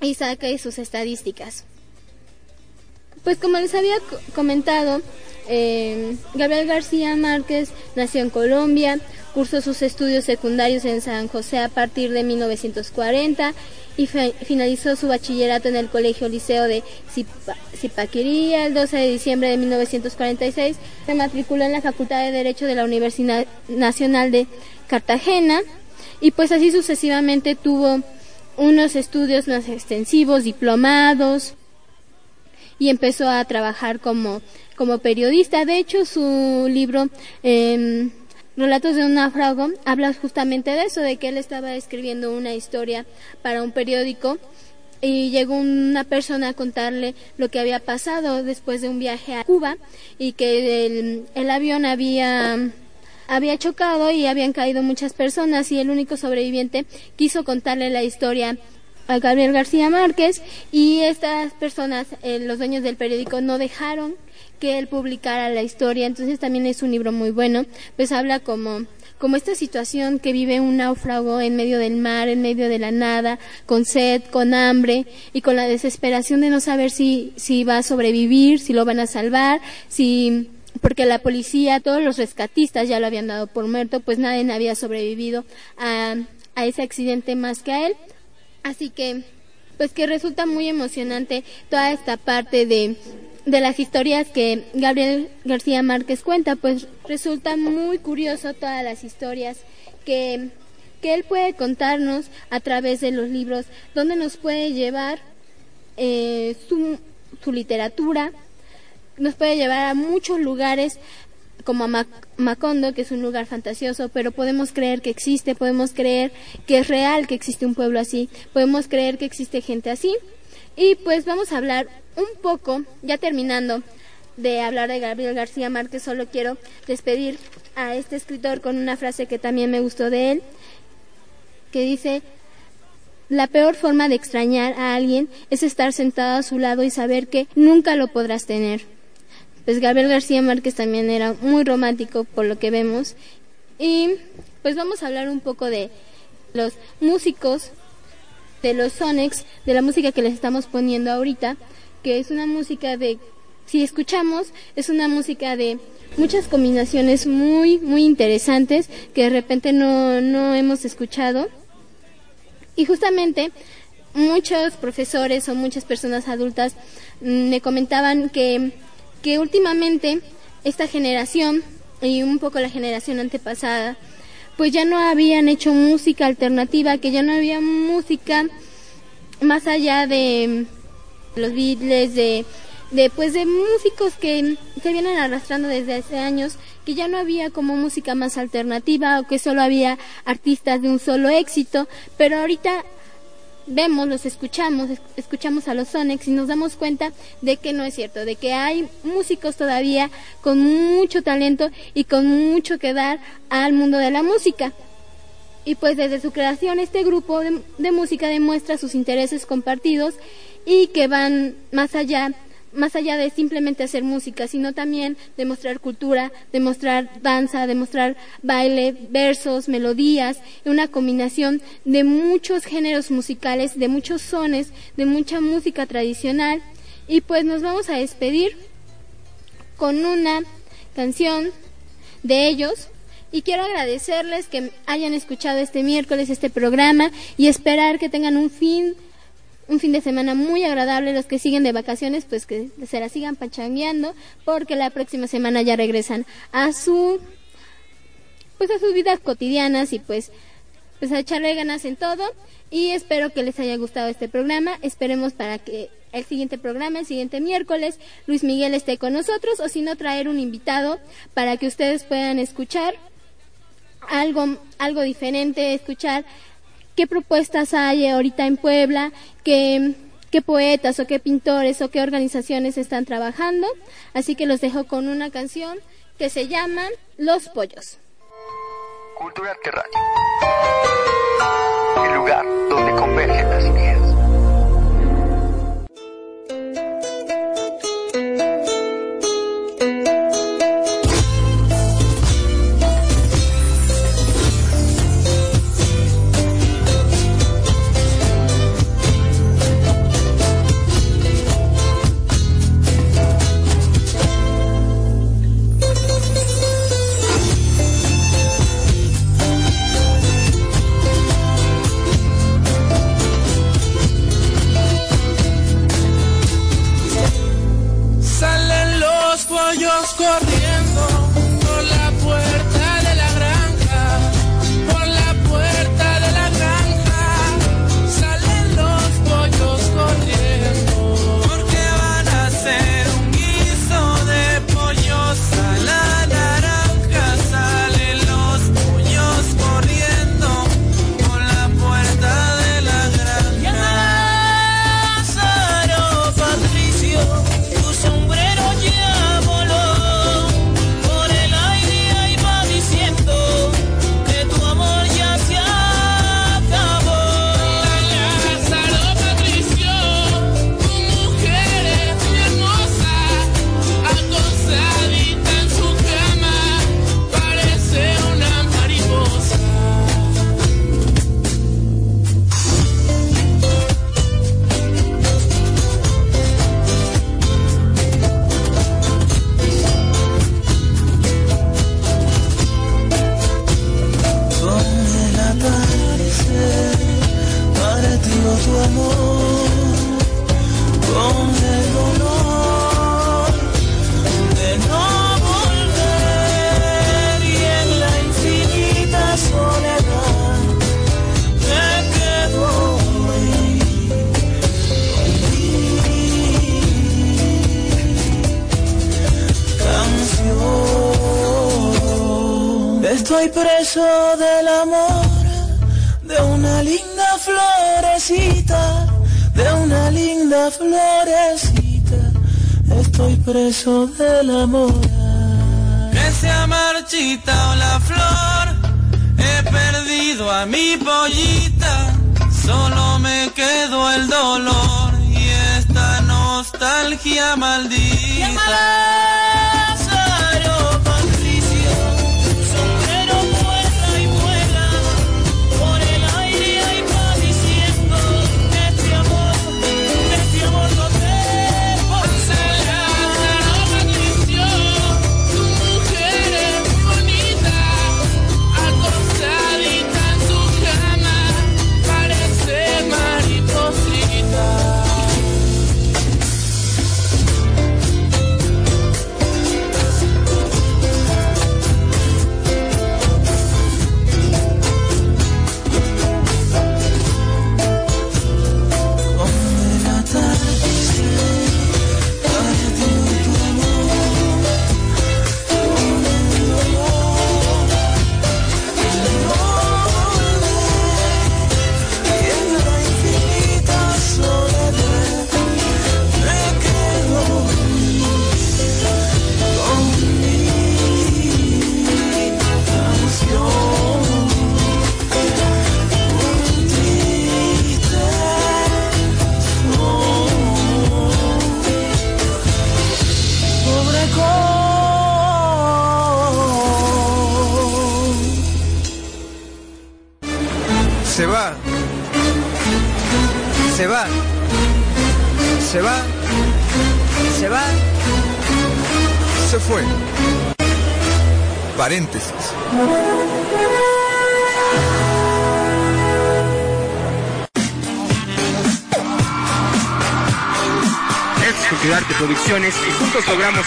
y 0.00 0.14
saque 0.14 0.58
sus 0.58 0.80
estadísticas. 0.80 1.62
Pues 3.24 3.38
como 3.38 3.58
les 3.58 3.74
había 3.74 3.96
comentado, 4.34 5.00
eh, 5.48 6.16
Gabriel 6.34 6.66
García 6.66 7.14
Márquez 7.14 7.70
nació 7.94 8.22
en 8.22 8.30
Colombia, 8.30 8.98
cursó 9.32 9.60
sus 9.60 9.82
estudios 9.82 10.24
secundarios 10.24 10.84
en 10.84 11.00
San 11.00 11.28
José 11.28 11.58
a 11.58 11.68
partir 11.68 12.10
de 12.12 12.24
1940 12.24 13.54
y 13.96 14.06
finalizó 14.06 14.96
su 14.96 15.06
bachillerato 15.06 15.68
en 15.68 15.76
el 15.76 15.88
Colegio 15.88 16.28
Liceo 16.28 16.64
de 16.64 16.82
Zipaquirá 17.76 18.66
el 18.66 18.74
12 18.74 18.96
de 18.96 19.10
diciembre 19.10 19.50
de 19.50 19.56
1946. 19.58 20.76
Se 21.06 21.14
matriculó 21.14 21.64
en 21.64 21.72
la 21.72 21.82
Facultad 21.82 22.24
de 22.24 22.32
Derecho 22.32 22.66
de 22.66 22.74
la 22.74 22.84
Universidad 22.84 23.46
Nacional 23.68 24.30
de 24.32 24.46
Cartagena 24.88 25.60
y 26.20 26.32
pues 26.32 26.52
así 26.52 26.72
sucesivamente 26.72 27.54
tuvo 27.54 28.00
unos 28.56 28.96
estudios 28.96 29.46
más 29.46 29.68
extensivos, 29.68 30.44
diplomados 30.44 31.54
y 32.82 32.88
empezó 32.88 33.28
a 33.28 33.44
trabajar 33.44 34.00
como 34.00 34.42
como 34.74 34.98
periodista. 34.98 35.64
De 35.64 35.78
hecho, 35.78 36.04
su 36.04 36.66
libro 36.68 37.08
eh, 37.44 38.10
Relatos 38.56 38.96
de 38.96 39.04
un 39.04 39.14
náufrago 39.14 39.68
habla 39.84 40.12
justamente 40.12 40.72
de 40.72 40.82
eso, 40.82 41.00
de 41.00 41.16
que 41.16 41.28
él 41.28 41.38
estaba 41.38 41.74
escribiendo 41.74 42.36
una 42.36 42.54
historia 42.54 43.06
para 43.40 43.62
un 43.62 43.70
periódico 43.70 44.36
y 45.00 45.30
llegó 45.30 45.54
una 45.54 46.04
persona 46.04 46.48
a 46.48 46.54
contarle 46.54 47.14
lo 47.38 47.48
que 47.48 47.60
había 47.60 47.78
pasado 47.78 48.42
después 48.42 48.82
de 48.82 48.88
un 48.88 48.98
viaje 48.98 49.34
a 49.36 49.44
Cuba 49.44 49.76
y 50.18 50.32
que 50.32 50.86
el, 50.86 51.26
el 51.34 51.50
avión 51.50 51.86
había 51.86 52.58
había 53.28 53.56
chocado 53.56 54.10
y 54.10 54.26
habían 54.26 54.52
caído 54.52 54.82
muchas 54.82 55.12
personas 55.14 55.72
y 55.72 55.78
el 55.78 55.88
único 55.88 56.16
sobreviviente 56.16 56.84
quiso 57.16 57.44
contarle 57.44 57.88
la 57.88 58.02
historia 58.02 58.58
a 59.12 59.18
Gabriel 59.18 59.52
García 59.52 59.90
Márquez 59.90 60.42
y 60.70 61.00
estas 61.00 61.52
personas, 61.52 62.06
eh, 62.22 62.38
los 62.40 62.58
dueños 62.58 62.82
del 62.82 62.96
periódico, 62.96 63.40
no 63.40 63.58
dejaron 63.58 64.14
que 64.58 64.78
él 64.78 64.88
publicara 64.88 65.48
la 65.50 65.62
historia, 65.62 66.06
entonces 66.06 66.38
también 66.38 66.66
es 66.66 66.82
un 66.82 66.92
libro 66.92 67.12
muy 67.12 67.30
bueno, 67.30 67.66
pues 67.96 68.12
habla 68.12 68.40
como 68.40 68.86
como 69.18 69.36
esta 69.36 69.54
situación 69.54 70.18
que 70.18 70.32
vive 70.32 70.58
un 70.58 70.78
náufrago 70.78 71.40
en 71.40 71.54
medio 71.54 71.78
del 71.78 71.94
mar, 71.94 72.26
en 72.26 72.42
medio 72.42 72.68
de 72.68 72.80
la 72.80 72.90
nada, 72.90 73.38
con 73.66 73.84
sed, 73.84 74.20
con 74.32 74.52
hambre 74.52 75.06
y 75.32 75.42
con 75.42 75.54
la 75.54 75.68
desesperación 75.68 76.40
de 76.40 76.50
no 76.50 76.58
saber 76.58 76.90
si, 76.90 77.32
si 77.36 77.62
va 77.62 77.78
a 77.78 77.82
sobrevivir, 77.84 78.58
si 78.58 78.72
lo 78.72 78.84
van 78.84 78.98
a 78.98 79.06
salvar, 79.06 79.60
si 79.88 80.50
porque 80.80 81.06
la 81.06 81.20
policía, 81.20 81.78
todos 81.78 82.02
los 82.02 82.18
rescatistas 82.18 82.88
ya 82.88 82.98
lo 82.98 83.06
habían 83.06 83.28
dado 83.28 83.46
por 83.46 83.68
muerto, 83.68 84.00
pues 84.00 84.18
nadie 84.18 84.52
había 84.52 84.74
sobrevivido 84.74 85.44
a, 85.78 86.16
a 86.56 86.66
ese 86.66 86.82
accidente 86.82 87.36
más 87.36 87.62
que 87.62 87.72
a 87.72 87.86
él. 87.86 87.96
Así 88.62 88.90
que, 88.90 89.22
pues 89.76 89.92
que 89.92 90.06
resulta 90.06 90.46
muy 90.46 90.68
emocionante 90.68 91.44
toda 91.68 91.92
esta 91.92 92.16
parte 92.16 92.66
de, 92.66 92.96
de 93.46 93.60
las 93.60 93.80
historias 93.80 94.28
que 94.28 94.64
Gabriel 94.74 95.28
García 95.44 95.82
Márquez 95.82 96.22
cuenta, 96.22 96.56
pues 96.56 96.86
resulta 97.08 97.56
muy 97.56 97.98
curioso 97.98 98.54
todas 98.54 98.84
las 98.84 99.04
historias 99.04 99.58
que, 100.04 100.50
que 101.00 101.14
él 101.14 101.24
puede 101.24 101.54
contarnos 101.54 102.26
a 102.50 102.60
través 102.60 103.00
de 103.00 103.10
los 103.10 103.28
libros, 103.28 103.66
donde 103.94 104.16
nos 104.16 104.36
puede 104.36 104.72
llevar 104.72 105.18
eh, 105.96 106.56
su, 106.68 106.98
su 107.42 107.52
literatura, 107.52 108.32
nos 109.18 109.34
puede 109.34 109.56
llevar 109.56 109.86
a 109.86 109.94
muchos 109.94 110.40
lugares 110.40 110.98
como 111.62 111.84
a 111.84 112.06
Macondo, 112.36 112.94
que 112.94 113.02
es 113.02 113.10
un 113.10 113.22
lugar 113.22 113.46
fantasioso, 113.46 114.08
pero 114.08 114.32
podemos 114.32 114.72
creer 114.72 115.02
que 115.02 115.10
existe, 115.10 115.54
podemos 115.54 115.92
creer 115.92 116.32
que 116.66 116.78
es 116.78 116.88
real 116.88 117.26
que 117.26 117.34
existe 117.34 117.66
un 117.66 117.74
pueblo 117.74 118.00
así, 118.00 118.28
podemos 118.52 118.88
creer 118.88 119.18
que 119.18 119.24
existe 119.24 119.60
gente 119.60 119.90
así. 119.90 120.16
Y 120.76 120.94
pues 120.96 121.24
vamos 121.24 121.52
a 121.52 121.58
hablar 121.58 121.88
un 122.16 122.40
poco, 122.40 122.82
ya 123.02 123.18
terminando 123.18 123.82
de 124.36 124.60
hablar 124.60 124.88
de 124.88 125.00
Gabriel 125.00 125.34
García 125.34 125.68
Márquez, 125.70 126.02
solo 126.02 126.26
quiero 126.26 126.56
despedir 126.86 127.38
a 127.74 127.94
este 127.94 128.16
escritor 128.16 128.60
con 128.60 128.76
una 128.76 128.96
frase 128.96 129.26
que 129.26 129.38
también 129.38 129.70
me 129.70 129.80
gustó 129.80 130.10
de 130.10 130.32
él, 130.32 130.42
que 131.70 131.80
dice, 131.80 132.22
la 133.28 133.46
peor 133.46 133.74
forma 133.74 134.08
de 134.08 134.14
extrañar 134.14 134.74
a 134.74 134.94
alguien 134.94 135.28
es 135.50 135.62
estar 135.62 135.92
sentado 135.92 136.38
a 136.38 136.42
su 136.42 136.58
lado 136.58 136.82
y 136.82 136.90
saber 136.90 137.28
que 137.28 137.46
nunca 137.54 137.96
lo 137.96 138.08
podrás 138.08 138.46
tener. 138.46 138.82
Pues 139.64 139.80
Gabriel 139.80 140.08
García 140.08 140.42
Márquez 140.42 140.74
también 140.74 141.08
era 141.08 141.34
muy 141.40 141.64
romántico 141.64 142.24
por 142.24 142.46
lo 142.46 142.58
que 142.58 142.70
vemos. 142.70 143.14
Y 143.78 144.14
pues 144.62 144.76
vamos 144.76 145.02
a 145.02 145.06
hablar 145.06 145.28
un 145.28 145.40
poco 145.40 145.66
de 145.66 145.90
los 146.52 146.74
músicos, 147.00 147.70
de 148.62 148.74
los 148.74 148.92
Sonex, 148.92 149.44
de 149.66 149.74
la 149.74 149.82
música 149.82 150.12
que 150.12 150.22
les 150.22 150.34
estamos 150.34 150.66
poniendo 150.66 151.10
ahorita, 151.10 151.56
que 152.02 152.18
es 152.18 152.30
una 152.30 152.46
música 152.46 152.96
de, 152.96 153.18
si 153.66 153.82
escuchamos, 153.82 154.48
es 154.76 154.88
una 154.88 155.08
música 155.08 155.56
de 155.56 155.78
muchas 156.16 156.48
combinaciones 156.48 157.26
muy, 157.26 157.78
muy 157.78 158.04
interesantes 158.04 158.88
que 159.14 159.24
de 159.24 159.30
repente 159.30 159.72
no, 159.72 160.20
no 160.20 160.54
hemos 160.54 160.84
escuchado. 160.84 161.48
Y 162.74 162.84
justamente 162.84 163.52
muchos 164.14 164.74
profesores 164.74 165.48
o 165.48 165.54
muchas 165.54 165.84
personas 165.84 166.28
adultas 166.28 166.74
mm, 167.20 167.48
me 167.48 167.60
comentaban 167.60 168.28
que 168.28 168.72
que 169.22 169.38
últimamente 169.38 170.20
esta 170.64 170.86
generación 170.86 171.62
y 172.00 172.22
un 172.22 172.38
poco 172.38 172.58
la 172.60 172.68
generación 172.68 173.20
antepasada, 173.20 173.96
pues 174.56 174.72
ya 174.72 174.84
no 174.84 174.98
habían 174.98 175.48
hecho 175.48 175.72
música 175.72 176.26
alternativa, 176.26 176.98
que 176.98 177.10
ya 177.10 177.22
no 177.22 177.32
había 177.32 177.60
música 177.60 178.46
más 179.40 179.66
allá 179.66 180.06
de 180.06 180.66
los 181.36 181.52
Beatles, 181.52 182.14
de, 182.14 182.44
de 182.90 183.10
pues 183.10 183.32
de 183.32 183.46
músicos 183.46 184.14
que 184.14 184.56
se 184.82 184.92
vienen 184.92 185.16
arrastrando 185.16 185.68
desde 185.68 185.94
hace 185.94 186.18
años, 186.18 186.56
que 186.84 186.94
ya 186.94 187.08
no 187.08 187.18
había 187.18 187.50
como 187.50 187.76
música 187.76 188.14
más 188.14 188.36
alternativa 188.36 189.20
o 189.20 189.26
que 189.26 189.38
solo 189.38 189.62
había 189.62 189.98
artistas 190.24 190.82
de 190.82 190.88
un 190.88 190.98
solo 190.98 191.28
éxito, 191.28 191.88
pero 192.16 192.38
ahorita 192.38 192.84
vemos, 193.72 194.08
los 194.08 194.26
escuchamos, 194.26 194.90
escuchamos 195.16 195.68
a 195.68 195.74
los 195.74 195.88
Sonex 195.88 196.28
y 196.28 196.30
nos 196.30 196.48
damos 196.48 196.76
cuenta 196.76 197.12
de 197.40 197.56
que 197.56 197.72
no 197.72 197.84
es 197.84 197.94
cierto, 197.94 198.24
de 198.24 198.36
que 198.36 198.52
hay 198.52 198.88
músicos 199.02 199.56
todavía 199.56 200.10
con 200.40 200.60
mucho 200.60 201.22
talento 201.22 201.70
y 201.94 202.04
con 202.04 202.26
mucho 202.26 202.78
que 202.78 202.92
dar 202.92 203.20
al 203.50 203.72
mundo 203.72 203.98
de 203.98 204.10
la 204.10 204.22
música. 204.22 204.72
Y 205.64 205.76
pues 205.76 205.96
desde 205.96 206.20
su 206.20 206.32
creación 206.32 206.78
este 206.78 207.04
grupo 207.04 207.40
de, 207.40 207.62
de 207.78 207.92
música 207.92 208.28
demuestra 208.28 208.78
sus 208.78 208.94
intereses 208.94 209.46
compartidos 209.46 210.14
y 210.66 210.88
que 210.88 211.06
van 211.06 211.54
más 211.70 211.94
allá 211.94 212.32
más 212.72 212.96
allá 212.96 213.16
de 213.16 213.30
simplemente 213.30 213.82
hacer 213.82 214.02
música, 214.02 214.46
sino 214.46 214.72
también 214.72 215.16
demostrar 215.36 215.80
cultura, 215.80 216.32
demostrar 216.52 217.10
danza, 217.22 217.66
demostrar 217.66 218.16
baile, 218.42 218.94
versos, 219.10 219.68
melodías, 219.68 220.38
una 220.64 220.88
combinación 220.88 221.60
de 221.84 222.04
muchos 222.04 222.64
géneros 222.64 223.10
musicales, 223.10 223.78
de 223.78 223.88
muchos 223.88 224.22
sones, 224.22 224.70
de 224.96 225.06
mucha 225.06 225.40
música 225.40 225.86
tradicional. 225.86 226.62
Y 227.08 227.20
pues 227.20 227.44
nos 227.44 227.62
vamos 227.62 227.88
a 227.88 227.98
despedir 227.98 228.56
con 229.76 230.04
una 230.04 230.42
canción 230.94 231.50
de 232.22 232.48
ellos. 232.48 232.88
Y 233.32 233.42
quiero 233.42 233.64
agradecerles 233.64 234.46
que 234.46 234.70
hayan 234.86 235.14
escuchado 235.14 235.58
este 235.58 235.82
miércoles 235.82 236.30
este 236.30 236.50
programa 236.50 237.10
y 237.36 237.48
esperar 237.48 237.98
que 237.98 238.10
tengan 238.10 238.36
un 238.36 238.50
fin 238.50 238.94
un 239.68 239.80
fin 239.80 239.92
de 239.92 240.00
semana 240.00 240.34
muy 240.34 240.64
agradable. 240.64 241.12
Los 241.12 241.26
que 241.26 241.38
siguen 241.38 241.62
de 241.62 241.72
vacaciones, 241.72 242.24
pues 242.24 242.46
que 242.46 242.70
se 242.86 243.00
la 243.00 243.08
sigan 243.08 243.36
pachangueando, 243.36 244.14
porque 244.44 244.76
la 244.76 244.90
próxima 244.90 245.26
semana 245.26 245.62
ya 245.62 245.76
regresan 245.76 246.26
a 246.52 246.72
su, 246.72 247.20
pues 248.58 248.70
a 248.70 248.78
sus 248.78 248.94
vidas 248.94 249.20
cotidianas 249.20 249.92
y 249.92 249.98
pues, 249.98 250.32
pues 250.98 251.12
a 251.12 251.18
echarle 251.18 251.54
ganas 251.54 251.84
en 251.84 251.96
todo. 251.96 252.24
Y 252.70 252.90
espero 252.90 253.30
que 253.30 253.42
les 253.42 253.58
haya 253.58 253.76
gustado 253.76 254.08
este 254.08 254.28
programa. 254.28 254.78
Esperemos 254.82 255.32
para 255.32 255.58
que 255.58 255.90
el 256.12 256.24
siguiente 256.24 256.58
programa, 256.58 257.00
el 257.00 257.06
siguiente 257.06 257.40
miércoles, 257.40 257.98
Luis 258.26 258.44
Miguel 258.44 258.74
esté 258.74 258.98
con 258.98 259.12
nosotros, 259.12 259.60
o 259.60 259.68
si 259.68 259.82
no, 259.82 259.96
traer 259.96 260.28
un 260.28 260.38
invitado 260.38 261.00
para 261.34 261.56
que 261.56 261.66
ustedes 261.66 262.04
puedan 262.04 262.38
escuchar 262.38 262.94
algo, 264.08 264.58
algo 264.78 265.02
diferente, 265.02 265.74
escuchar 265.74 266.24
qué 266.96 267.06
propuestas 267.06 267.74
hay 267.74 268.06
ahorita 268.08 268.46
en 268.46 268.56
Puebla, 268.56 269.12
qué, 269.44 269.94
qué 270.30 270.42
poetas 270.42 271.00
o 271.00 271.06
qué 271.06 271.18
pintores 271.18 271.82
o 271.82 271.90
qué 271.90 272.02
organizaciones 272.02 272.78
están 272.78 273.04
trabajando. 273.04 273.66
Así 274.14 274.34
que 274.34 274.46
los 274.46 274.60
dejo 274.60 274.84
con 274.84 275.08
una 275.08 275.30
canción 275.30 275.78
que 276.18 276.30
se 276.30 276.48
llama 276.48 276.84
Los 277.16 277.48
Pollos. 277.48 277.98
Cultura 279.18 279.54
Terráquea. 279.62 280.00
El 282.04 282.14
lugar 282.14 282.44
donde 282.68 282.92
convergen 282.92 283.50
las 283.50 283.64
ideas. 283.64 284.01
corriendo. 320.16 321.11
Estoy 413.42 413.64
preso 413.64 414.36
del 414.36 414.68
amor 414.68 415.26
de 416.22 416.40
una 416.42 416.80
linda 416.84 417.26
florecita, 417.40 419.06
de 419.52 419.72
una 419.82 420.10
linda 420.12 420.70
florecita. 420.70 422.20
Estoy 423.00 423.34
preso 423.38 424.06
del 424.06 424.48
amor. 424.48 424.94
Que 426.12 426.30
se 426.40 426.48
ha 426.48 426.68
marchitado 426.68 427.74
la 427.74 427.98
flor, 427.98 428.76
he 429.38 429.62
perdido 429.64 430.48
a 430.48 430.64
mi 430.64 430.96
pollita, 430.98 432.14
solo 432.64 433.18
me 433.18 433.50
quedó 433.56 434.08
el 434.12 434.28
dolor 434.28 435.14
y 435.20 435.48
esta 435.78 436.20
nostalgia 436.20 437.56
maldita. 437.56 439.31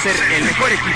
El 0.08 0.44
mejor 0.44 0.72
equipo. 0.72 0.95